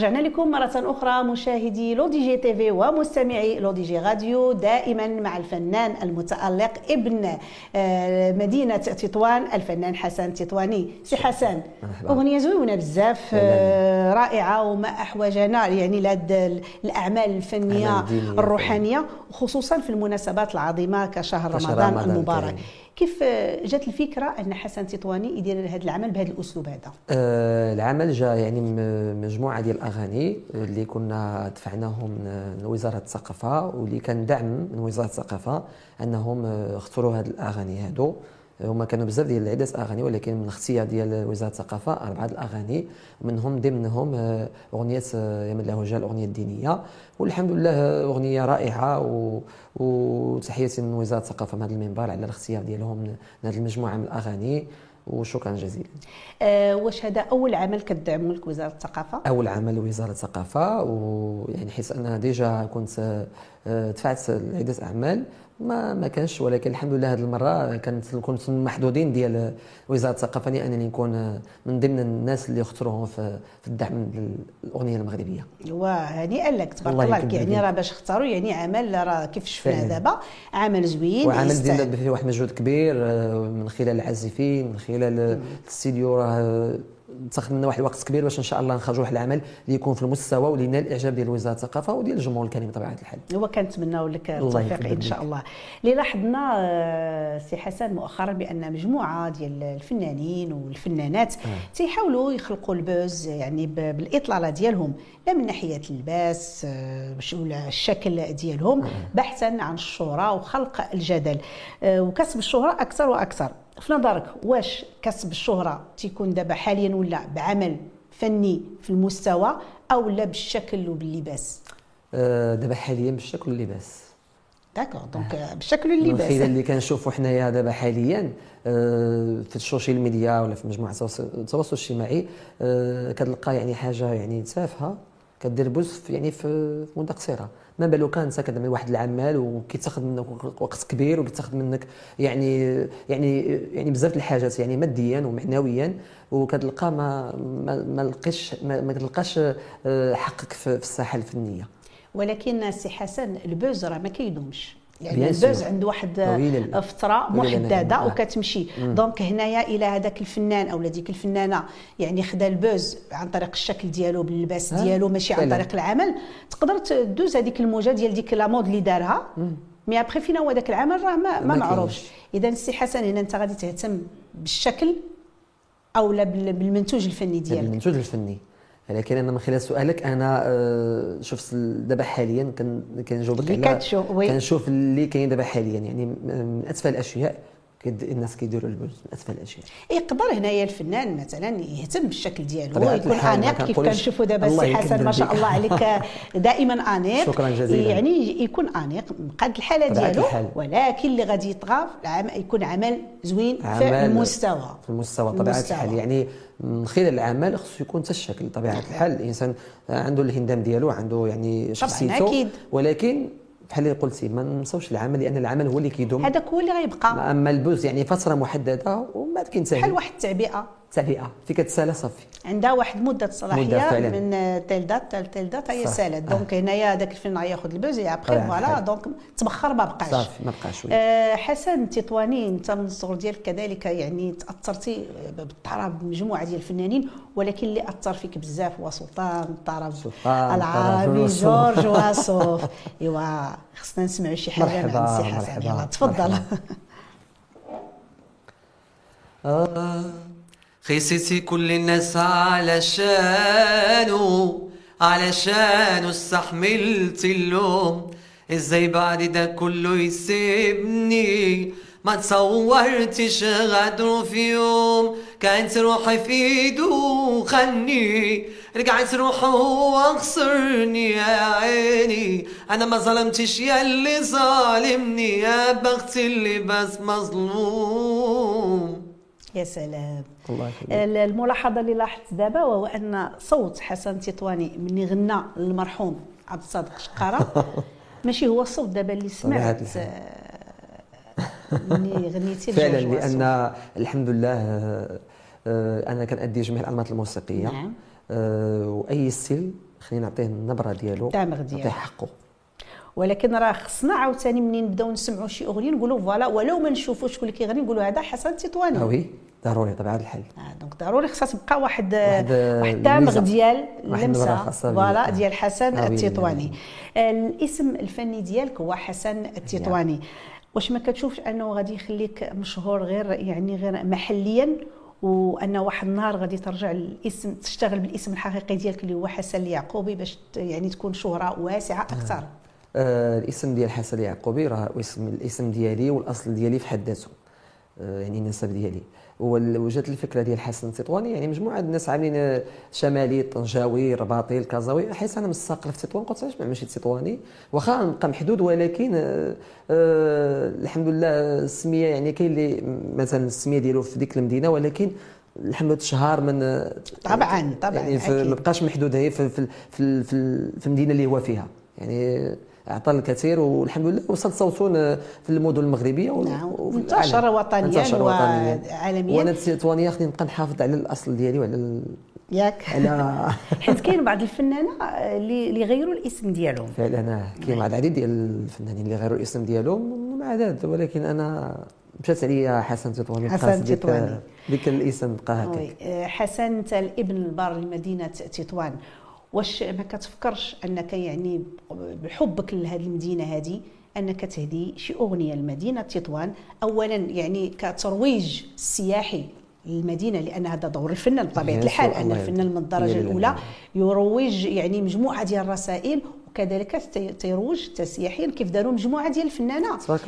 رجعنا 0.02 0.18
لكم 0.18 0.50
مرة 0.50 0.70
أخرى 0.76 1.22
مشاهدي 1.22 1.94
L'ODJ 1.94 2.36
TV 2.36 2.70
ومستمعي 2.70 3.58
L'ODJ 3.58 3.98
Radio 3.98 4.52
دائما 4.52 5.06
مع 5.06 5.36
الفنان 5.36 5.94
المتألق 6.02 6.70
ابن 6.90 7.38
آه، 7.76 8.32
مدينة 8.32 8.76
تطوان 8.76 9.42
الفنان 9.54 9.96
حسن 9.96 10.34
تطواني 10.34 10.88
سي 11.04 11.16
حسن. 11.16 11.60
أغنية 12.08 12.38
زوينة 12.38 12.74
بزاف 12.74 13.30
آه، 13.34 14.14
رائعة 14.14 14.62
وما 14.62 14.88
أحوجنا 14.88 15.66
يعني 15.66 16.00
لهاد 16.00 16.62
الأعمال 16.84 17.36
الفنية 17.36 18.04
الروحانية 18.38 19.04
وخصوصا 19.30 19.78
في 19.78 19.90
المناسبات 19.90 20.54
العظيمة 20.54 21.06
كشهر 21.06 21.50
رمضان 21.54 21.98
المبارك. 21.98 22.54
كيف 22.96 23.22
جات 23.64 23.88
الفكرة 23.88 24.34
أن 24.38 24.54
حسن 24.54 24.86
تطواني 24.86 25.38
يدير 25.38 25.68
هذا 25.68 25.76
العمل 25.84 26.10
بهذا 26.10 26.30
الأسلوب 26.30 26.68
هذا؟ 26.68 26.92
آه، 27.10 27.74
العمل 27.74 28.12
جا 28.12 28.34
يعني 28.34 28.60
مجموعة 29.14 29.60
ديال 29.60 29.76
الأغاني 29.76 30.38
اللي 30.54 30.84
كنا 30.84 31.48
دفعناهم 31.48 32.10
من 32.58 32.66
وزارة 32.66 32.96
الثقافة 32.96 33.66
واللي 33.66 33.98
كان 33.98 34.26
دعم 34.26 34.68
من 34.72 34.78
وزارة 34.78 35.06
الثقافة 35.06 35.64
أنهم 36.00 36.46
آه، 36.46 36.76
اختاروا 36.76 37.18
هاد 37.18 37.26
الأغاني 37.26 37.80
هادو. 37.80 38.14
هما 38.64 38.84
كانوا 38.84 39.06
بزاف 39.06 39.26
ديال 39.26 39.48
عدة 39.48 39.68
أغاني 39.78 40.02
ولكن 40.02 40.34
من 40.34 40.48
اختيار 40.48 40.86
ديال 40.86 41.26
وزارة 41.26 41.50
الثقافة 41.50 41.92
أربعة 41.92 42.24
الأغاني 42.24 42.86
منهم 43.20 43.60
ضمنهم 43.60 44.14
آه، 44.14 44.48
أغنية 44.74 45.02
آه، 45.14 45.46
يا 45.46 45.54
من 45.54 45.64
له 45.64 45.84
جا 45.84 45.96
الأغنية 45.96 46.24
الدينية. 46.24 46.82
والحمد 47.18 47.50
لله 47.50 47.70
آه، 47.70 48.04
أغنية 48.04 48.44
رائعة 48.44 49.00
و... 49.00 49.40
وتحياتي 49.76 50.82
من 50.82 50.94
وزارة 50.94 51.20
الثقافة 51.20 51.56
من 51.56 51.62
هذا 51.62 51.72
المنبر 51.72 52.02
على 52.10 52.24
الاختيار 52.24 52.62
ديالهم 52.62 52.96
من 52.96 53.14
هذه 53.44 53.56
المجموعة 53.56 53.96
من 53.96 54.04
الأغاني. 54.04 54.66
وشكرا 55.06 55.52
جزيلا. 55.52 55.86
آه، 56.42 56.74
واش 56.76 57.04
هذا 57.04 57.20
أول 57.20 57.54
عمل 57.54 57.80
كدعمه 57.80 58.34
لك 58.34 58.46
وزارة 58.46 58.72
الثقافة؟ 58.72 59.20
أول 59.26 59.48
عمل 59.48 59.74
لوزاره 59.74 60.10
الثقافة 60.10 60.82
ويعني 60.82 61.70
حيت 61.70 61.92
أنا 61.92 62.18
ديجا 62.18 62.68
كنت 62.74 63.26
دفعت 63.66 64.30
عدة 64.30 64.74
أعمال. 64.82 65.24
ما 65.60 65.94
ما 65.94 66.08
كانش 66.08 66.40
ولكن 66.40 66.70
الحمد 66.70 66.92
لله 66.92 67.12
هذه 67.12 67.18
المرة 67.18 67.76
كانت 67.76 68.16
كنت 68.16 68.50
من 68.50 68.64
محظوظين 68.64 69.12
ديال 69.12 69.54
وزارة 69.88 70.12
الثقافة 70.12 70.50
لأنني 70.50 70.86
نكون 70.86 71.40
من 71.66 71.80
ضمن 71.80 72.00
الناس 72.00 72.48
اللي 72.48 72.60
اختاروهم 72.60 73.06
في 73.06 73.38
في 73.62 73.68
الدعم 73.68 74.06
للاغنيه 74.64 74.96
المغربية 74.96 75.46
وهنيئا 75.70 76.50
لك 76.50 76.74
تبارك 76.74 76.94
الله 77.04 77.18
يكبر 77.18 77.34
يعني. 77.34 77.60
راه 77.60 77.70
باش 77.70 77.90
اختاروا 77.90 78.26
يعني 78.26 78.52
عمل 78.52 79.06
راه 79.06 79.26
كيف 79.26 79.44
شفنا. 79.46 79.88
دابا 79.88 80.18
عمل 80.52 80.84
زوين 80.86 81.26
وعمل. 81.26 81.62
ديالنا 81.62 81.96
فيه 81.96 82.10
واحد 82.10 82.26
مجهود 82.26 82.50
كبير 82.50 82.94
آه، 82.98 83.34
من 83.38 83.68
خلال 83.68 83.88
العازفين 83.88 84.72
من 84.72 84.78
خلال 84.78 85.38
الاستديو 85.64 86.16
راه 86.18 86.74
تاخذ 87.30 87.54
منا 87.54 87.66
واحد 87.66 87.78
الوقت 87.78 88.02
كبير 88.02 88.22
باش 88.22 88.38
إن 88.38 88.44
شاء 88.44 88.60
الله 88.60 88.74
نخرجوا 88.74 89.00
واحد 89.02 89.12
العمل 89.12 89.40
اللي 89.66 89.74
يكون 89.74 89.94
في 89.94 90.02
المستوى 90.02 90.50
واللي 90.50 90.64
ينال 90.64 90.86
الإعجاب 90.86 91.14
ديال 91.14 91.28
وزارة 91.28 91.54
الثقافة 91.54 91.92
وديال 91.92 92.16
الجمهور 92.16 92.44
الكريم 92.44 92.68
بطبيعة 92.68 92.96
الحال. 93.02 93.18
هو 93.34 93.48
كنتمناو 93.48 94.08
لك 94.08 94.30
التوفيق 94.30 94.86
إن 94.90 95.00
شاء. 95.00 95.22
الله. 95.22 95.42
اللي 95.84 95.94
لاحظنا 95.94 96.52
آه، 96.56 97.38
سي 97.38 97.56
حسن 97.56 97.94
مؤخرا 97.94 98.32
بأن 98.32 98.72
مجموعة 98.72 99.28
ديال 99.28 99.62
الفنانين 99.62 100.52
والفنانات 100.52 101.34
تيحاولوا 101.74 102.32
يخلقوا 102.32 102.74
ال 102.74 102.85
buzz 102.85 103.26
يعني 103.26 103.66
بالإطلالة 103.66 104.50
ديالهم 104.50 104.92
لا 105.26 105.32
من 105.32 105.46
ناحية 105.46 105.80
اللباس 105.90 106.66
آه، 106.68 107.16
ولا 107.32 107.68
الشكل 107.68 108.32
ديالهم 108.32 108.82
بحثا 109.14 109.56
عن 109.60 109.74
الشهره 109.74 110.32
وخلق 110.32 110.88
الجدل. 110.94 111.38
آه، 111.82 112.00
وكسب 112.00 112.38
الشهره 112.38 112.72
أكثر 112.72 113.08
وأكثر. 113.08 113.52
في 113.80 113.92
نظرك 113.92 114.24
واش 114.44 114.84
كسب 115.02 115.30
الشهرة 115.30 115.80
تيكون 115.96 116.30
دابا 116.34 116.54
حاليا 116.54 116.94
ولا 116.94 117.20
بعمل 117.34 117.76
فني 118.10 118.62
في 118.82 118.90
المستوى 118.90 119.56
أو 119.92 120.08
لا 120.08 120.24
بالشكل 120.24 120.88
وباللباس؟ 120.88 121.60
آه، 122.14 122.54
دابا 122.54 122.74
حاليا 122.74 123.10
بالشكل 123.10 123.50
واللباس. 123.50 124.02
d'accord 124.76 125.00
donc 125.12 125.48
بالشكل 125.56 125.88
من 125.88 125.98
واللباس. 126.02 126.20
الخلال 126.30 126.42
اللي 126.42 126.62
كنشوفوا 126.62 127.12
حنايا 127.12 127.50
دابا 127.50 127.70
حاليا 127.72 128.32
آه، 128.66 129.42
في 129.50 129.56
السوشيال 129.56 130.00
ميديا 130.00 130.40
ولا 130.40 130.54
في 130.54 130.66
مجموعة 130.68 130.90
التواصل 131.20 131.76
الاجتماعي 131.76 132.28
آه، 132.62 133.12
كتلقى 133.12 133.56
يعني 133.56 133.74
حاجة 133.74 134.12
يعني 134.12 134.42
تافهة 134.42 134.96
كدير 135.40 135.68
buzz 135.68 136.00
يعني 136.10 136.30
في 136.30 136.40
في 136.86 137.00
مده 137.00 137.14
قصيره 137.14 137.48
ما 137.78 137.86
بالو 137.86 138.10
كان 138.10 138.24
انت 138.24 138.40
كتعمل 138.40 138.68
واحد 138.68 138.88
العمل 138.88 139.36
وكيتاخذ 139.36 140.02
منك 140.02 140.60
وقت 140.62 140.86
كبير 140.88 141.20
وكيتاخذ 141.20 141.56
منك 141.56 141.86
يعني 142.18 142.62
يعني 143.08 143.42
يعني 143.72 143.90
بزاف 143.90 144.16
الحاجات 144.16 144.58
يعني 144.58 144.76
ماديا 144.76 145.20
ومعنويا 145.20 145.98
وكتلقى 146.32 146.92
ما 146.92 147.36
ما 147.86 148.02
لقيش 148.02 148.54
ما, 148.62 148.80
ما 148.80 148.92
كتلقاش 148.92 149.40
آه، 149.86 150.14
حقك 150.14 150.52
في 150.52 150.74
الساحه 150.74 151.18
الفنية. 151.18 151.68
ولكن 152.14 152.70
سي 152.70 152.88
حسن 152.88 153.36
ال 153.44 153.52
buzz 153.52 153.84
راه 153.84 153.98
ما 153.98 154.08
كيدومش. 154.08 154.76
يعني 155.02 155.24
ال 155.28 155.34
buzz. 155.34 155.62
عنده 155.62 155.86
واحد 155.86 156.20
فتره. 156.82 157.26
محددة. 157.30 158.06
وكتمشي 158.06 158.66
donc 158.78 159.22
هنايا 159.22 159.66
إلى 159.68 159.84
هذاك 159.84 160.20
الفنان 160.20 160.68
أو 160.68 160.82
ديك 160.82 161.10
الفنانة 161.10 161.64
يعني 161.98 162.22
خدا 162.22 162.46
ال 162.46 162.57
buzz 162.57 162.98
عن 163.12 163.28
طريق 163.28 163.50
الشكل 163.52 163.90
ديالو 163.90 164.22
باللباس. 164.22 164.74
ديالو 164.74 165.08
ماشي 165.08 165.34
عن. 165.34 165.48
طريق 165.50 165.68
العمل 165.74 166.14
تقدر 166.50 166.78
تدوز 166.78 167.36
هذيك 167.36 167.60
الموجة 167.60 167.90
ديال 167.90 168.14
ديك 168.14 168.34
la 168.34 168.46
mode 168.46 168.66
اللي 168.66 168.80
دارها 168.80 169.26
mais 169.86 170.00
après 170.00 170.20
فين 170.20 170.36
هو 170.36 170.50
ذاك 170.50 170.68
العمل 170.68 171.02
راه 171.04 171.16
ما, 171.16 171.40
ما 171.40 171.54
معروفش. 171.56 172.02
إذا 172.34 172.48
السي 172.48 172.72
حسن 172.72 173.04
هنا 173.04 173.20
أنت 173.20 173.34
غادي 173.34 173.54
تهتم 173.54 173.98
بالشكل 174.34 174.96
أو 175.96 176.12
لا 176.12 176.24
بال- 176.24 176.52
بالمنتوج 176.52 177.04
الفني 177.04 177.40
ديالك 177.40 177.64
المنتوج 177.64 177.94
الفني 177.94 178.38
لكن 178.92 179.16
أنا 179.16 179.32
من 179.32 179.38
خلال 179.38 179.60
سؤالك 179.60 180.02
أنا 180.02 180.42
آه، 180.46 181.16
شفت 181.20 181.54
دابا 181.54 182.02
حاليا 182.02 182.52
كن- 182.58 182.82
كنجاوبك 183.08 183.40
على. 183.50 183.60
كنشوف 184.28 184.68
اللي 184.68 185.06
كاين 185.06 185.28
دابا 185.28 185.42
حاليا 185.42 185.78
يعني 185.80 186.06
من 186.06 186.62
اتفه 186.68 186.90
الأشياء 186.90 187.34
كد- 187.84 188.02
الناس 188.02 188.36
كيديروا 188.36 188.70
البوز 188.70 188.88
من 188.88 189.12
اتفه 189.12 189.32
الأشياء 189.32 189.64
يقدر 189.90 190.24
هنايا 190.32 190.64
الفنان 190.64 191.16
مثلا 191.16 191.48
يهتم 191.48 192.02
بالشكل 192.06 192.46
ديالو 192.46 192.74
طبيعة 192.74 192.94
يكون 192.94 193.12
الحال 193.12 193.40
ما 193.40 193.48
انيق 193.50 193.64
كيف 193.66 193.76
كنشوفوا 193.80 194.24
دابا 194.24 194.46
السي 194.46 194.76
حسن 194.76 195.04
ما 195.04 195.12
شاء. 195.12 195.34
الله 195.34 195.46
عليك 195.46 196.02
دائما 196.48 196.74
انيق 196.74 197.26
شكراً 197.26 197.50
جزيلاً. 197.50 197.90
يعني 197.90 198.42
يكون 198.42 198.76
انيق 198.76 199.04
قد 199.38 199.56
الحالة 199.56 199.88
ديالو 199.88 200.20
الحال. 200.22 200.48
ولكن 200.54 201.08
اللي 201.08 201.24
غادي 201.24 201.50
يطغى 201.50 201.86
يكون 202.36 202.62
عمل 202.64 202.98
زوين 203.24 203.56
في 203.56 203.66
عمل 203.66 203.82
المستوى 203.92 204.76
في 204.82 204.90
المستوى 204.90 205.32
طبيعة. 205.32 205.60
الحال 205.60 205.94
يعني 205.94 206.26
من 206.60 206.86
خلال 206.86 207.08
العمل 207.14 207.58
خصو 207.58 207.70
يكون 207.84 208.02
حتى 208.02 208.10
الشكل 208.10 208.50
طبيعة 208.50 208.78
الحال 208.78 209.12
الإنسان 209.12 209.54
عنده 209.90 210.22
الهندام 210.22 210.62
ديالو 210.62 210.90
عنده 210.90 211.26
يعني 211.26 211.74
شخصيته. 211.74 212.46
ولكن 212.72 213.28
بحال 213.72 213.84
اللي 213.86 213.98
قلتي 213.98 214.28
ما 214.28 214.42
نساوش 214.42 214.92
العمل 214.92 215.20
لأن 215.20 215.36
العمل 215.36 215.66
هو 215.66 215.78
اللي 215.78 215.90
كيدوم. 215.90 216.24
هذاك 216.24 216.48
هو 216.48 216.60
اللي 216.60 216.72
غيبقى. 216.72 217.30
أما 217.30 217.50
ال 217.50 217.57
buzz 217.57 217.86
يعني 217.86 218.04
فتره 218.04 218.34
محددة 218.34 219.06
بعد 219.34 219.48
كينتهي. 219.48 219.80
بحال 219.80 219.92
واحد 219.92 220.10
التعبئة. 220.12 220.68
تعبئه 220.92 221.30
في 221.46 221.54
كتسالى 221.54 221.94
صافي 221.94 222.26
عندها 222.44 222.72
واحد 222.72 223.02
مدة 223.02 223.30
صلاحية. 223.30 223.90
من 224.00 224.30
telle 224.66 224.86
date 224.86 225.10
telle 225.10 225.26
telle 225.26 225.50
date 225.50 225.70
هي. 225.70 225.86
سالت 225.86 226.32
آه. 226.32 226.36
donc 226.36 226.54
هنايا 226.54 226.92
هذاك 226.92 227.10
الفيلم 227.10 227.38
غياخذ 227.38 227.72
ال 227.72 227.77
buzz 227.77 227.98
après 227.98 228.40
voilà. 228.46 228.80
donc 228.80 229.04
تبخر 229.36 229.74
ما 229.74 229.84
بقاش 229.84 230.10
صافي 230.10 230.44
ما 230.44 230.52
بقاش. 230.62 230.86
آه، 230.90 231.36
حسن 231.36 231.90
تطواني 231.90 232.48
انت 232.48 232.70
من 232.70 232.84
الصغر 232.84 233.14
ديالك 233.14 233.42
كذلك 233.42 233.86
يعني 233.86 234.32
تأثرتي 234.32 235.06
بالطرب 235.36 235.98
بمجموعه 235.98 236.44
ديال 236.44 236.56
الفنانين 236.56 237.10
ولكن 237.36 237.66
اللي 237.66 237.88
أثر 237.88 238.12
فيك 238.12 238.38
بزاف 238.38 238.80
هو 238.80 238.90
سلطان 238.90 239.42
الطرب 239.42 239.92
العربي 240.26 241.26
جورج 241.26 241.86
وأسوف 241.92 242.64
إيوا 243.02 243.48
خصنا 243.76 244.04
نسمعوا 244.04 244.34
شي 244.34 244.50
حاجة 244.50 244.64
مرحبا، 244.64 244.98
عن 244.98 245.16
سي 245.22 245.24
حسن 245.24 245.62
يلا 245.62 245.84
تفضل. 245.84 246.34
آه 249.44 250.04
خيستي 250.86 251.40
كل 251.40 251.72
الناس 251.72 252.16
علشانه 252.16 253.48
علشانه 255.00 256.10
استحملت 256.10 257.24
اللوم. 257.24 258.10
إزاي 258.52 258.88
بعد 258.88 259.22
ده 259.32 259.46
كله 259.46 259.96
يسيبني؟ 259.96 261.74
ما 262.04 262.16
تصورتش 262.16 263.44
غدره 263.44 264.22
في 264.22 264.50
يوم. 264.50 265.16
كانت 265.40 265.78
روحي 265.78 266.18
في 266.18 266.32
ايده 266.32 267.44
خني 267.46 268.46
رجعت 268.76 269.14
روحه 269.14 269.56
وخسرني 269.56 271.10
يا 271.10 271.54
عيني. 271.54 272.46
أنا 272.70 272.84
ما 272.86 272.98
ظلمتش 272.98 273.60
يا 273.60 273.82
اللي 273.82 274.20
ظالمني 274.20 275.38
يا 275.38 275.72
بخت 275.72 276.16
اللي 276.16 276.58
بس 276.58 277.00
مظلوم. 277.00 278.32
يا 279.54 279.64
سلام 279.64 280.22
الله 280.50 280.68
يخليك 280.68 280.92
الملاحظة 281.30 281.80
اللي 281.80 281.94
لاحظت 281.94 282.34
دابا 282.34 282.64
وهو 282.64 282.86
أن 282.86 283.30
صوت 283.38 283.80
حسن 283.80 284.20
تطواني 284.20 284.72
مني 284.78 285.06
غنى 285.06 285.34
المرحوم 285.56 286.20
عبد 286.48 286.62
الصادق 286.62 286.98
شقارة 286.98 287.64
ماشي 288.24 288.46
هو 288.48 288.62
الصوت 288.62 288.88
دابا 288.88 289.12
اللي 289.12 289.28
سمعت. 289.28 289.96
آه، 289.96 290.32
مني 291.90 292.28
غنيتي 292.28 292.72
فعلا. 292.82 292.96
لأن 293.00 293.72
الحمد 293.96 294.28
لله 294.28 294.48
آه، 294.52 295.18
آه، 295.66 296.12
أنا 296.12 296.24
كنأدي 296.24 296.60
جميع 296.60 296.80
الأنماط 296.80 297.10
الموسيقية 297.10 297.64
نعم. 297.64 297.92
وأي 298.88 299.30
style 299.30 299.72
خلينا 300.00 300.28
نعطيه 300.28 300.46
النبرة 300.46 300.92
ديالو 300.92 301.26
ال 301.26 301.31
timbre 301.31 301.56
ديالو. 301.62 301.76
نعطيه 301.76 301.90
حقه 301.90 302.28
ولكن 303.16 303.54
راه 303.54 303.72
خصنا 303.72 304.14
عاوتاني 304.14 304.60
منين 304.60 304.84
نبداو 304.84 305.10
نسمعوا 305.12 305.48
شي 305.48 305.66
أغنية 305.66 305.90
نقولوا 305.90 306.20
voilà 306.20 306.46
ولو 306.46 306.78
ما 306.78 306.90
نشوفوش 306.90 307.34
شكون 307.34 307.48
اللي 307.48 307.58
كيغني 307.58 307.80
نقولوا 307.80 308.02
هذا 308.02 308.20
حسن 308.20 308.56
تطواني 308.56 308.98
آه 308.98 309.04
oui 309.06 309.26
ضروري 309.64 309.94
طبيعه 309.94 310.16
الحال 310.16 310.42
آه 310.58 310.74
donc 310.80 310.96
ضروري 311.00 311.28
خصها 311.28 311.46
تبقى 311.46 311.80
واحد 311.80 312.14
واحد، 312.14 313.06
آه، 313.06 313.18
ميزة. 313.18 313.40
ديال 313.40 313.84
اللمسه. 314.04 314.70
voilà 314.70 315.28
آه. 315.28 315.30
ديال 315.30 315.52
حسن 315.52 315.96
آه، 315.96 316.06
التطواني 316.06 316.72
الاسم 317.16 317.90
الفني 317.90 318.40
ديالك 318.40 318.80
هو 318.80 318.94
حسن 318.94 319.36
التطواني 319.56 320.20
واش 320.74 320.92
ما 320.92 320.98
كتشوفش 320.98 321.40
أنه 321.40 321.72
غادي 321.72 321.94
يخليك 321.94 322.50
مشهور 322.54 323.02
غير 323.02 323.32
يعني 323.32 323.76
غير 323.76 324.06
محليا؟ 324.06 324.76
وأن 325.22 325.76
واحد 325.76 326.08
النهار 326.08 326.36
غادي 326.36 326.58
ترجع 326.58 326.90
الاسم 326.90 327.54
تشتغل 327.54 327.98
بالاسم 327.98 328.32
الحقيقي 328.32 328.76
ديالك 328.76 329.02
اللي 329.02 329.14
هو 329.14 329.26
حسن 329.26 329.62
اليعقوبي 329.62 330.14
باش 330.14 330.38
يعني 330.56 330.88
تكون 330.88 331.12
شهرة 331.12 331.60
واسعة 331.60 332.02
أكثر. 332.02 332.44
آه، 332.96 333.38
الاسم 333.38 333.74
ديال 333.74 333.90
حسن 333.90 334.18
اليعقوبي 334.18 334.66
راه 334.66 334.90
اسم 335.00 335.28
الاسم 335.28 335.70
ديالي 335.70 336.10
والأصل 336.10 336.54
ديالي 336.54 336.78
في 336.78 336.86
حد 336.88 337.06
ذاته. 337.06 337.28
آه، 338.00 338.20
يعني 338.20 338.38
النسب 338.38 338.72
ديالي. 338.72 339.02
وجات 339.40 340.08
الفكرة 340.08 340.42
ديال 340.42 340.58
حسن 340.60 340.88
التطواني 340.88 341.32
يعني 341.32 341.48
مجموعة 341.48 341.78
الناس 341.80 342.08
عاملين 342.08 342.32
آه، 342.36 342.62
شمالي 342.92 343.42
طنجاوي 343.42 344.14
رباطي 344.14 344.58
الكازاوي. 344.58 345.14
حيت 345.14 345.38
أنا 345.38 345.46
مستقل 345.46 345.92
في 345.92 346.06
تطوان 346.06 346.24
قلت 346.24 346.42
علاش 346.42 346.54
ما 346.60 346.66
ماشي 346.66 346.86
تطواني؟ 346.86 347.38
واخا 347.72 348.04
نبقى 348.04 348.28
محدود 348.28 348.60
ولكن 348.60 349.10
آه، 349.14 349.54
الحمد 350.68 351.08
لله 351.08 351.28
السمية 351.58 352.06
يعني 352.06 352.32
كاين 352.32 352.50
اللي 352.52 352.82
مثلا 353.16 353.46
السمية 353.46 353.78
ديالو 353.78 354.02
في 354.02 354.18
ديك 354.18 354.36
المدينة 354.38 354.68
ولكن 354.68 355.10
الحمد 355.64 355.86
لله 355.88 355.96
تشهر 355.98 356.40
من 356.40 356.58
طبعاً، 357.24 357.74
طبعاً، 357.82 357.94
يعني. 357.94 358.44
ما 358.48 358.54
بقاش 358.54 358.82
محدود 358.82 359.16
هي 359.16 359.30
في 359.30 359.48
في 359.48 359.66
في, 359.90 360.22
في, 360.22 360.70
في 360.80 360.86
المدينة 360.86 361.12
اللي 361.12 361.26
هو 361.26 361.40
فيها. 361.40 361.66
يعني 361.98 362.56
أعطى 362.90 363.10
الكثير 363.10 363.60
والحمد 363.60 364.06
لله 364.06 364.22
وصل 364.28 364.52
صوته 364.52 365.14
في 365.42 365.50
المدن 365.50 365.82
المغربية 365.82 366.30
نعم، 366.30 366.72
وفي 366.78 366.96
انتشر 366.96 367.38
العالم. 367.38 367.54
وطنياً 367.54 367.84
انتشر 367.84 368.22
وطنياً. 368.22 368.82
وعالمياً. 368.90 369.38
وأنا 369.38 369.52
تطوانيه 369.52 370.10
خصني 370.10 370.26
نبقى 370.26 370.44
نحافظ 370.44 370.82
على 370.82 370.94
الأصل 370.94 371.36
ديالي 371.36 371.58
وعلى 371.58 371.74
ال... 371.74 372.02
ياك 372.52 372.84
على 372.94 373.48
حيت 373.80 374.00
كاين 374.00 374.24
بعض 374.24 374.42
الفنانه 374.42 374.90
اللي 375.36 375.70
اللي 375.70 375.84
غيروا 375.84 376.14
الاسم 376.14 376.52
ديالهم 376.52 376.86
فعلا 376.86 377.20
أنا 377.20 377.46
كاين 377.66 377.78
بعض 377.78 377.90
العديد 377.90 378.14
ديال 378.14 378.30
الفنانين 378.64 379.04
اللي 379.04 379.16
غيروا 379.16 379.36
الاسم 379.36 379.64
ديالهم 379.64 380.22
ذلك 380.58 380.84
ولكن 380.84 381.24
أنا 381.24 381.76
مشات 382.20 382.44
عليا 382.44 382.80
حسن 382.80 383.12
تطواني 383.12 383.50
حسن 383.50 383.84
تطواني. 383.84 384.40
ديك 384.68 384.88
الاسم 384.88 385.36
بقى 385.46 385.64
هكاك 385.64 385.96
حسن 386.28 386.62
انت 386.62 386.92
الابن 386.92 387.36
البار 387.36 387.72
لمدينة 387.78 388.26
تطوان 388.26 388.92
واش 389.52 389.82
ما 389.82 390.02
كتفكرش 390.02 390.76
انك 390.84 391.12
يعني 391.12 391.62
بحبك 392.24 392.74
لهذه 392.74 393.00
المدينة 393.00 393.44
هذه 393.44 393.80
انك 394.16 394.44
تهدي 394.44 394.94
شي 394.96 395.14
أغنية 395.14 395.54
لمدينة 395.54 396.02
تطوان 396.02 396.52
اولا 396.82 397.14
يعني 397.16 397.68
كترويج 397.68 398.62
سياحي 398.76 399.44
للمدينة 399.86 400.40
لأن 400.40 400.66
هذا 400.66 400.88
دور 400.88 401.10
الفنان 401.10 401.46
بطبيعة 401.46 401.78
الحال 401.82 402.14
أن 402.14 402.32
الفنان 402.32 402.66
من 402.66 402.76
الدرجة 402.76 403.20
الأولى. 403.20 403.56
يروج 403.94 404.64
يعني 404.64 405.02
مجموعة 405.02 405.44
ديال 405.44 405.64
الرسائل 405.64 406.22
وكذلك 406.56 407.02
تي- 407.12 407.32
تيروج 407.32 407.88
تسياحيا 407.88 408.50
كيف 408.50 408.70
داروا 408.70 408.92
مجموعة 408.92 409.32
ديال 409.32 409.50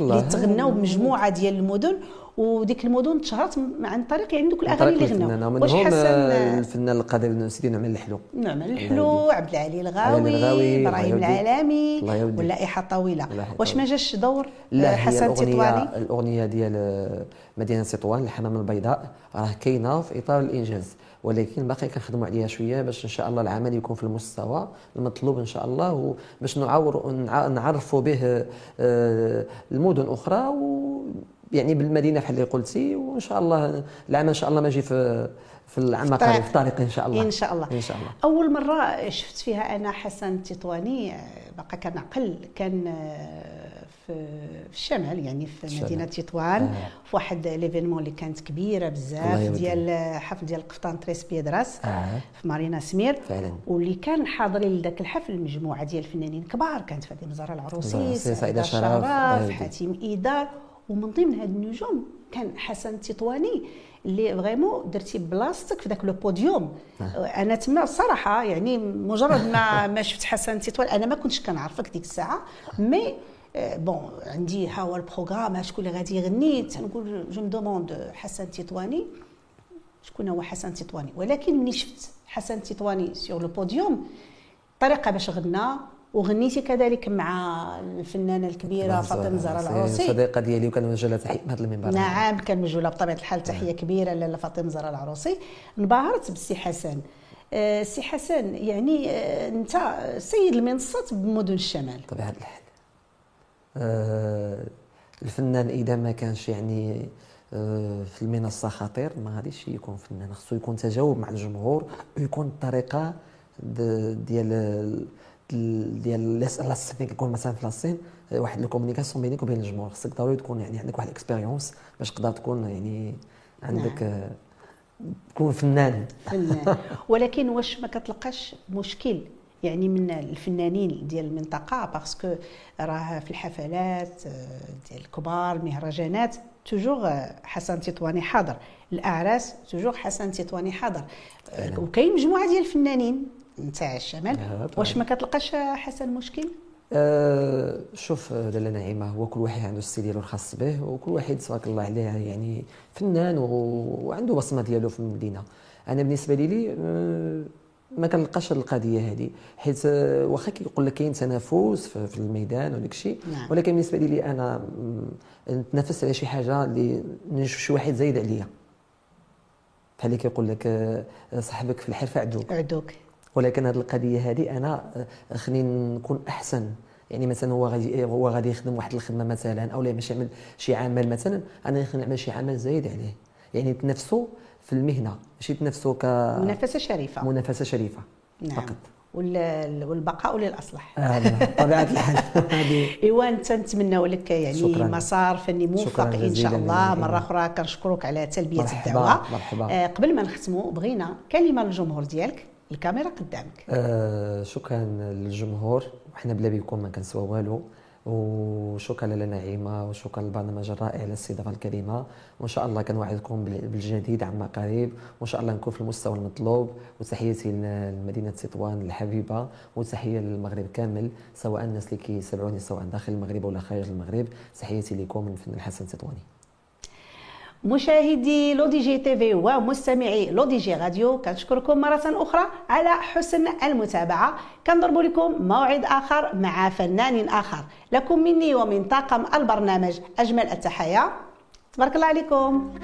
الله. 0.01 0.19
اللي 0.19 0.31
تغناو 0.31 0.71
بمجموعة 0.71 1.29
ديال 1.29 1.55
المدن 1.55 1.97
وديك 2.37 2.85
المدن 2.85 3.21
تشهرت 3.21 3.59
عن 3.85 4.05
طريق 4.05 4.35
يعني 4.35 4.49
دوك 4.49 4.63
الأغاني 4.63 5.05
اللي 5.05 5.25
غناو 5.25 5.63
واش 5.63 5.75
حسن 5.75 5.97
آه، 5.97 6.59
الفنان 6.59 6.97
القدير 6.97 7.49
سيدي 7.49 7.69
نعمان 7.69 7.91
الحلو 7.91 8.21
نعم 8.35 8.63
الله 8.63 8.73
الحلو 8.73 9.31
عبد 9.31 9.49
العلي 9.55 9.81
الغاوي 9.81 10.87
إبراهيم. 10.89 11.17
العالمي. 11.19 12.01
واللائحة 12.39 12.87
طويلة 12.91 13.29
واش 13.59 13.77
ما. 13.77 13.85
جاش 13.85 14.17
دور 14.17 14.47
آه، 14.75 14.97
حسن 14.97 15.35
تطواني 15.35 15.97
الأغنية 15.97 16.47
ديال 16.47 16.73
آه، 16.77 17.25
مدينة 17.57 17.83
تطوان 17.83 18.23
الحمام 18.23 18.57
البيضاء 18.57 19.11
راه 19.35 19.49
كاينة 19.61 20.01
في 20.01 20.19
إطار 20.19 20.41
الإنجاز 20.41 20.97
ولكن 21.25 21.69
باقي 21.69 21.89
كنخدموا 21.89 22.27
عليها 22.27 22.47
شوية 22.47 22.83
باش 22.83 23.05
إن 23.05 23.11
شاء 23.11 23.29
الله 23.29 23.43
العمل 23.43 23.75
يكون 23.75 23.97
في 23.97 24.03
المستوى 24.03 24.69
المطلوب 24.97 25.39
إن 25.39 25.47
شاء 25.47 25.65
الله 25.65 26.15
وباش 26.41 26.59
نعور 26.59 27.13
نع- 27.13 27.47
نعرفوا 27.49 28.01
به 28.01 28.45
آه، 28.81 29.47
المدن 29.73 30.09
أخرى 30.09 30.49
و 30.49 31.03
يعني 31.53 31.75
بالمدينة 31.75 32.21
بحال 32.21 32.35
اللي 32.35 32.47
قلتي 32.47 32.97
وإن 32.97 33.21
شاء 33.21 33.39
الله 33.39 33.85
العمل 34.11 34.29
إن 34.29 34.35
شاء 34.35 34.51
الله 34.51 34.61
ماجي 34.61 34.83
في 34.83 35.29
في 35.67 35.79
العام. 35.79 36.15
قريب 36.15 36.43
في 36.43 36.53
طريق 36.53 36.81
إن 36.81 36.91
شاء 36.91 37.07
الله 37.07 37.23
إن 37.23 37.31
شاء 37.31 37.53
الله 37.55 37.69
إن 37.73 37.81
شاء 37.81 37.97
الله 37.97 38.09
أول 38.25 38.53
مرة 38.53 39.09
شفت 39.09 39.37
فيها 39.37 39.77
أنا 39.77 39.91
حسن 39.93 40.35
التطواني 40.35 41.13
آه، 41.15 41.19
بقى 41.59 41.77
كنعقل 41.77 42.35
كان 42.55 42.87
آه، 42.87 43.74
في 44.07 44.27
الشمال 44.73 45.19
يعني 45.27 45.47
في 45.47 45.65
الشمال. 45.65 45.85
مدينة 45.85 46.05
تطوان 46.05 46.63
آه. 46.63 46.89
في 47.05 47.17
واحد 47.17 47.47
l'événement 47.47 47.99
اللي 47.99 48.11
كانت 48.11 48.41
كبيرة 48.41 48.89
بزاف. 48.89 49.51
ديال 49.51 49.89
آه، 49.91 50.19
حفل 50.19 50.47
ديال 50.47 50.61
القفطان 50.61 51.01
تريس 51.01 51.25
بيدراس 51.25 51.81
آه. 51.85 52.19
في 52.43 52.49
مارينا 52.49 52.81
سمير 52.81 53.15
فعلا 53.29 53.53
واللي 53.67 53.95
كان 53.95 54.27
حاضرين 54.27 54.73
لذاك 54.73 55.01
الحفل 55.01 55.41
مجموعة 55.41 55.85
ديال 55.85 56.05
الفنانين 56.05 56.43
كبار 56.43 56.81
كانت 56.81 57.05
فاطمه 57.05 57.33
زهراء 57.33 57.55
العروسي 57.55 58.15
سعيدة 58.15 58.63
شرف، 58.63 59.05
يهديك. 59.05 59.51
حاتم 59.57 59.99
ايدار 60.03 60.49
ومن 60.89 61.11
ضمن 61.11 61.35
هاد 61.41 61.49
النجوم 61.55 62.07
كان 62.33 62.59
حسن 62.59 62.95
التطواني 62.95 63.63
اللي 64.07 64.35
vraiment 64.43 64.91
درتي 64.91 65.19
بلاصتك 65.19 65.81
في 65.81 65.89
ذاك 65.89 66.05
le 66.05 66.13
podium 66.13 66.73
أنا 67.17 67.55
تما 67.55 67.83
الصراحه 67.83 68.43
يعني 68.45 68.79
مجرد 68.79 69.41
ما 69.53 69.87
ما 69.87 70.03
شفت 70.03 70.25
حسن 70.25 70.53
التطواني 70.53 70.93
أنا 70.93 71.07
ما 71.07 71.15
كنتش 71.15 71.41
كنعرفك 71.41 71.89
ديك 71.93 72.03
الساعة 72.03 72.39
mais 72.79 73.09
آه، 73.09 73.15
bon 73.57 74.11
عندي 74.27 74.69
ها 74.69 74.83
هو 74.83 74.97
ال 74.97 75.03
programme 75.03 75.63
شكون 75.63 75.87
اللي 75.87 75.99
غادي 75.99 76.17
يغني 76.17 76.63
تنقول 76.63 77.31
je 77.31 77.43
demande 77.43 78.11
حسن 78.15 78.45
التطواني 78.45 79.07
شكون 80.03 80.29
هو 80.29 80.43
حسن 80.43 80.69
التطواني 80.69 81.13
ولكن 81.17 81.59
ملي 81.59 81.73
شفت 81.73 82.11
حسن 82.27 82.55
التطواني 82.55 83.15
sur 83.15 83.39
le 83.39 83.49
podium 83.49 84.07
الطريقة 84.75 85.11
باش 85.11 85.31
غنى 85.31 85.67
وغنيتي 86.15 86.63
كذلك 86.63 87.09
مع 87.09 87.81
الفنانة 87.81 88.49
الكبيرة 88.49 89.01
فاطمة 89.01 89.37
زهراء 89.37 89.63
العروسي. 89.63 90.07
صديقة 90.07 90.41
ديالي 90.41 90.69
وكنوجه 90.69 91.07
لها 91.07 91.17
تحية 91.17 91.41
من 91.45 91.51
هذا 91.51 91.65
المنبر. 91.65 91.91
نعم 91.91 92.39
كان 92.39 92.59
مجهولة 92.61 92.89
بطبيعة 92.89 93.15
الحال 93.15 93.43
تحية 93.43 93.73
كبيرة 93.73 94.13
لاله 94.13 94.37
فاطمه 94.37 94.69
زهراء 94.69 94.91
العروسي. 94.91 95.39
انبهرت 95.79 96.31
بالسي 96.31 96.55
حسن. 96.55 97.01
آه، 97.53 97.83
سي 97.83 98.03
حسن 98.03 98.55
يعني 98.55 99.11
آه، 99.11 99.49
انت 99.49 99.77
سيد 100.19 100.55
المنصات 100.55 101.15
بمدن 101.15 101.55
الشمال. 101.55 102.01
بطبيعة 102.09 102.31
الحال. 102.31 102.64
الفنان 105.23 105.69
إذا 105.69 105.97
ما 105.97 106.13
كانش 106.13 106.49
يعني 106.49 107.09
آه، 107.53 108.05
في 108.05 108.23
المنصه 108.23 108.69
خطير 108.69 109.11
ما 109.25 109.37
غاديش 109.37 109.69
يكون 109.69 109.97
فنان. 109.97 110.35
خصو 110.35 110.57
يكون 110.57 110.77
تجاوب 110.77 111.19
مع 111.19 111.29
الجمهور 111.29 111.85
ويكون 112.19 112.47
الطريقة 112.47 113.15
ديال 113.63 114.53
ال- 115.53 116.03
ديال 116.03 116.41
la 116.41 116.75
scène 116.75 117.07
كيكون 117.07 117.33
مثلا 117.33 117.53
في 117.53 117.65
la 117.67 117.76
scène 117.76 117.99
واحد 118.33 118.63
ال 118.63 118.67
communication 118.67 119.23
بينك 119.23 119.43
وبين 119.43 119.57
الجمهور. 119.61 119.91
خصك 119.91 120.17
ضروري 120.17 120.37
تكون 120.37 120.61
يعني 120.61 120.79
عندك 120.79 120.97
واحد 120.99 121.09
ال 121.09 121.15
expérience 121.15 121.75
باش 121.99 122.11
تقدر 122.11 122.31
تكون 122.33 122.65
يعني 122.69 123.15
عندك 123.63 124.03
آه، 124.03 124.31
تكون 125.35 125.53
فنان. 125.53 126.07
فنان. 126.27 126.77
ولكن 127.09 127.49
واش 127.49 127.81
ما 127.81 127.89
كتلقاش 127.89 128.55
مشكل 128.71 129.21
يعني 129.65 129.89
من 129.89 130.11
الفنانين 130.11 131.07
ديال 131.07 131.25
المنطقة 131.25 131.85
parce 131.95 132.20
que 132.20 132.35
راه 132.81 133.19
في 133.19 133.31
الحفلات 133.31 134.27
آه، 134.27 134.31
ديال 134.91 135.01
الكبار 135.01 135.57
المهرجانات 135.57 136.37
toujours 136.65 137.07
آه، 137.07 137.37
حسن 137.43 137.81
تطواني 137.81 138.21
حاضر. 138.21 138.57
الأعراس 138.93 139.55
توجور 139.71 139.93
حسن 139.93 140.33
تطواني 140.33 140.73
حاضر. 140.73 141.05
آه، 141.51 141.81
وكاين 141.81 142.15
مجموعة 142.15 142.49
ديال 142.49 142.61
الفنانين 142.61 143.27
نتاع 143.59 143.97
الشمال. 143.97 144.39
آه،. 144.39 144.71
واش 144.77 144.97
ما 144.97 145.05
كتلقاش 145.05 145.55
آه، 145.55 145.75
حسن 145.75 146.09
مشكل؟ 146.09 146.49
أه 146.93 147.81
شوف 147.95 148.33
آه، 148.33 148.51
لاله 148.51 148.71
نعيمه. 148.71 149.09
هو 149.09 149.27
كل 149.27 149.41
واحد 149.41 149.65
عنده 149.65 149.79
السي 149.79 150.03
ديالو 150.03 150.19
الخاص 150.19 150.55
به 150.55 150.83
وكل 150.83 151.11
واحد 151.11 151.39
تبارك 151.39 151.67
الله 151.67 151.83
عليه 151.83 152.03
يعني 152.03 152.65
فنان 152.93 153.39
وعنده 153.39 154.35
بصمة 154.35 154.63
ديالو 154.63 154.89
في 154.89 155.01
المدينة. 155.01 155.43
أنا 155.89 156.03
بالنسبة 156.03 156.35
لي 156.35 156.77
أه 156.79 157.45
ما 157.99 158.07
كنلقاش 158.07 158.53
القضية 158.53 159.13
هذه 159.13 159.31
حيت 159.57 159.87
آه، 159.87 160.27
واخا 160.27 160.51
كيقول 160.51 160.87
لك 160.87 160.95
كاين 160.95 161.13
تنافس 161.13 161.87
في 161.87 162.19
الميدان 162.19 162.75
وداك 162.75 162.93
الشيء. 162.93 163.19
نعم. 163.33 163.51
ولكن 163.51 163.73
بالنسبة 163.73 163.99
لي 163.99 164.25
أنا 164.25 164.69
نتنافس 165.51 166.05
على 166.05 166.15
شي 166.15 166.27
حاجة 166.27 166.65
اللي 166.65 167.03
نشوف 167.33 167.61
شي 167.61 167.73
واحد 167.73 167.95
زايد 167.95 168.19
عليا. 168.19 168.47
بحال 169.99 170.13
اللي 170.13 170.17
كيقول 170.23 170.49
لك 170.49 170.67
آه، 170.67 171.05
صاحبك 171.41 171.81
في 171.81 171.89
الحرفة 171.89 172.21
عدوك. 172.21 172.53
عدوك. 172.53 172.93
ولكن 173.35 173.67
هذه 173.67 173.77
القضية 173.77 174.31
هذه 174.31 174.57
أنا 174.57 175.07
آه، 175.33 175.37
خليني 175.37 175.95
نكون 175.97 176.23
أحسن. 176.29 176.71
يعني 177.11 177.27
مثلا 177.27 177.53
هو 177.53 177.67
غادي 177.67 178.05
هو 178.05 178.29
غادي 178.29 178.51
يخدم 178.51 178.77
واحد 178.77 178.95
الخدمة 178.95 179.25
مثلا 179.25 179.73
أو 179.73 179.83
لا 179.83 179.91
باش 179.91 180.11
يعمل 180.11 180.29
شي 180.59 180.75
عمل 180.75 181.09
مثلا 181.09 181.41
أنا 181.67 181.85
خليني 181.85 182.07
نعمل 182.07 182.19
شي 182.19 182.31
عمل 182.31 182.57
زايد 182.57 182.87
عليه. 182.87 183.15
يعني 183.55 183.73
تنافسوا 183.73 184.27
في 184.65 184.73
المهنة 184.73 185.17
ماشي؟ 185.37 185.55
تنافسوا 185.55 185.95
منافسة 186.39 186.79
شريفة. 186.79 187.21
كمنافسه 187.23 187.65
شريفة 187.65 188.03
نعم. 188.41 188.57
فقط. 188.57 188.77
وال- 189.15 189.85
والبقاء 189.85 190.37
للاصلح 190.39 190.99
هذا 190.99 191.55
طبيعة 191.59 191.83
الحال. 191.83 192.45
ايوا 193.03 193.29
انت 193.29 193.53
نتمنوا 193.53 194.07
لك 194.09 194.31
يعني 194.31 194.55
شكراً. 194.59 194.87
مسار 194.87 195.37
فني 195.37 195.67
موفق 195.67 196.01
إن 196.07 196.35
شاء 196.35 196.55
الله. 196.55 196.95
مرة 196.95 197.19
أخرى 197.19 197.49
كنشكرك 197.49 198.05
على 198.05 198.27
تلبية 198.27 198.59
مرحبا، 198.61 198.87
الدعوة. 198.91 199.31
مرحبا. 199.33 199.69
آه 199.73 199.87
قبل 199.87 200.15
ما 200.15 200.23
نختموا 200.23 200.73
بغينا 200.73 201.15
كلمة 201.33 201.65
للجمهور 201.65 202.05
ديالك. 202.05 202.45
الكاميرا 202.73 203.09
قدامك. 203.09 203.65
آه 203.71 204.43
شكرا 204.43 204.79
للجمهور. 204.79 205.85
وحنا 206.15 206.33
بلا 206.33 206.49
بكم 206.49 206.79
ما 206.79 206.89
كنسوا 206.89 207.23
والو. 207.23 207.63
وشكرا 208.07 209.09
لاله 209.09 209.25
نعيمه 209.25 209.89
وشكرا 209.89 210.23
للبرنامج 210.23 210.71
الرائع 210.71 211.05
للاستضافه 211.05 211.51
الكريمة. 211.51 212.07
وإن 212.41 212.49
شاء 212.49 212.67
الله 212.67 212.83
كنوعدكم 212.83 213.45
بال- 213.45 213.69
بالجديد 213.69 214.23
عما 214.23 214.47
قريب. 214.47 214.91
وإن 215.21 215.27
شاء 215.27 215.41
الله 215.41 215.53
نكون 215.53 215.73
في 215.73 215.81
المستوى 215.81 216.19
المطلوب. 216.19 216.71
وتحياتي 217.01 217.53
لمدينة 217.53 218.31
تطوان 218.31 218.83
الحبيبة. 218.83 219.49
وتحية 219.77 220.19
للمغرب 220.19 220.67
كامل. 220.73 221.11
سواء 221.35 221.65
الناس 221.65 221.87
اللي 221.93 222.05
كيسمعوني 222.05 222.59
سواء 222.59 222.85
داخل 222.85 223.13
المغرب 223.13 223.45
ولا 223.45 223.61
خارج 223.61 223.89
المغرب. 223.89 224.27
تحياتي 224.61 224.95
لكم 224.95 225.25
من 225.25 225.33
الفنان 225.33 225.61
حسن 225.61 225.87
تطواني 225.87 226.34
مشاهدي 227.65 228.55
لو 228.55 228.67
دي 228.67 228.79
جي 228.79 228.99
تي 228.99 229.17
في 229.17 229.35
ومستمعي 229.35 230.31
لو 230.31 230.45
دي 230.45 230.57
جي 230.57 230.75
راديو 230.75 231.19
كنشكركم 231.19 231.79
مرة 231.79 232.03
أخرى 232.05 232.47
على 232.69 232.91
حسن 232.91 233.47
المتابعة. 233.63 234.35
كنضرب 234.67 234.99
لكم 234.99 235.35
موعد 235.41 235.85
آخر 235.85 236.37
مع 236.37 236.69
فنان 236.69 237.29
آخر. 237.29 237.65
لكم 237.93 238.19
مني 238.19 238.55
ومن 238.55 238.85
طاقم 238.85 239.25
البرنامج 239.35 239.99
أجمل 240.19 240.47
التحايا. 240.47 241.13
تبارك 241.73 241.97
الله 241.97 242.07
عليكم. 242.07 242.75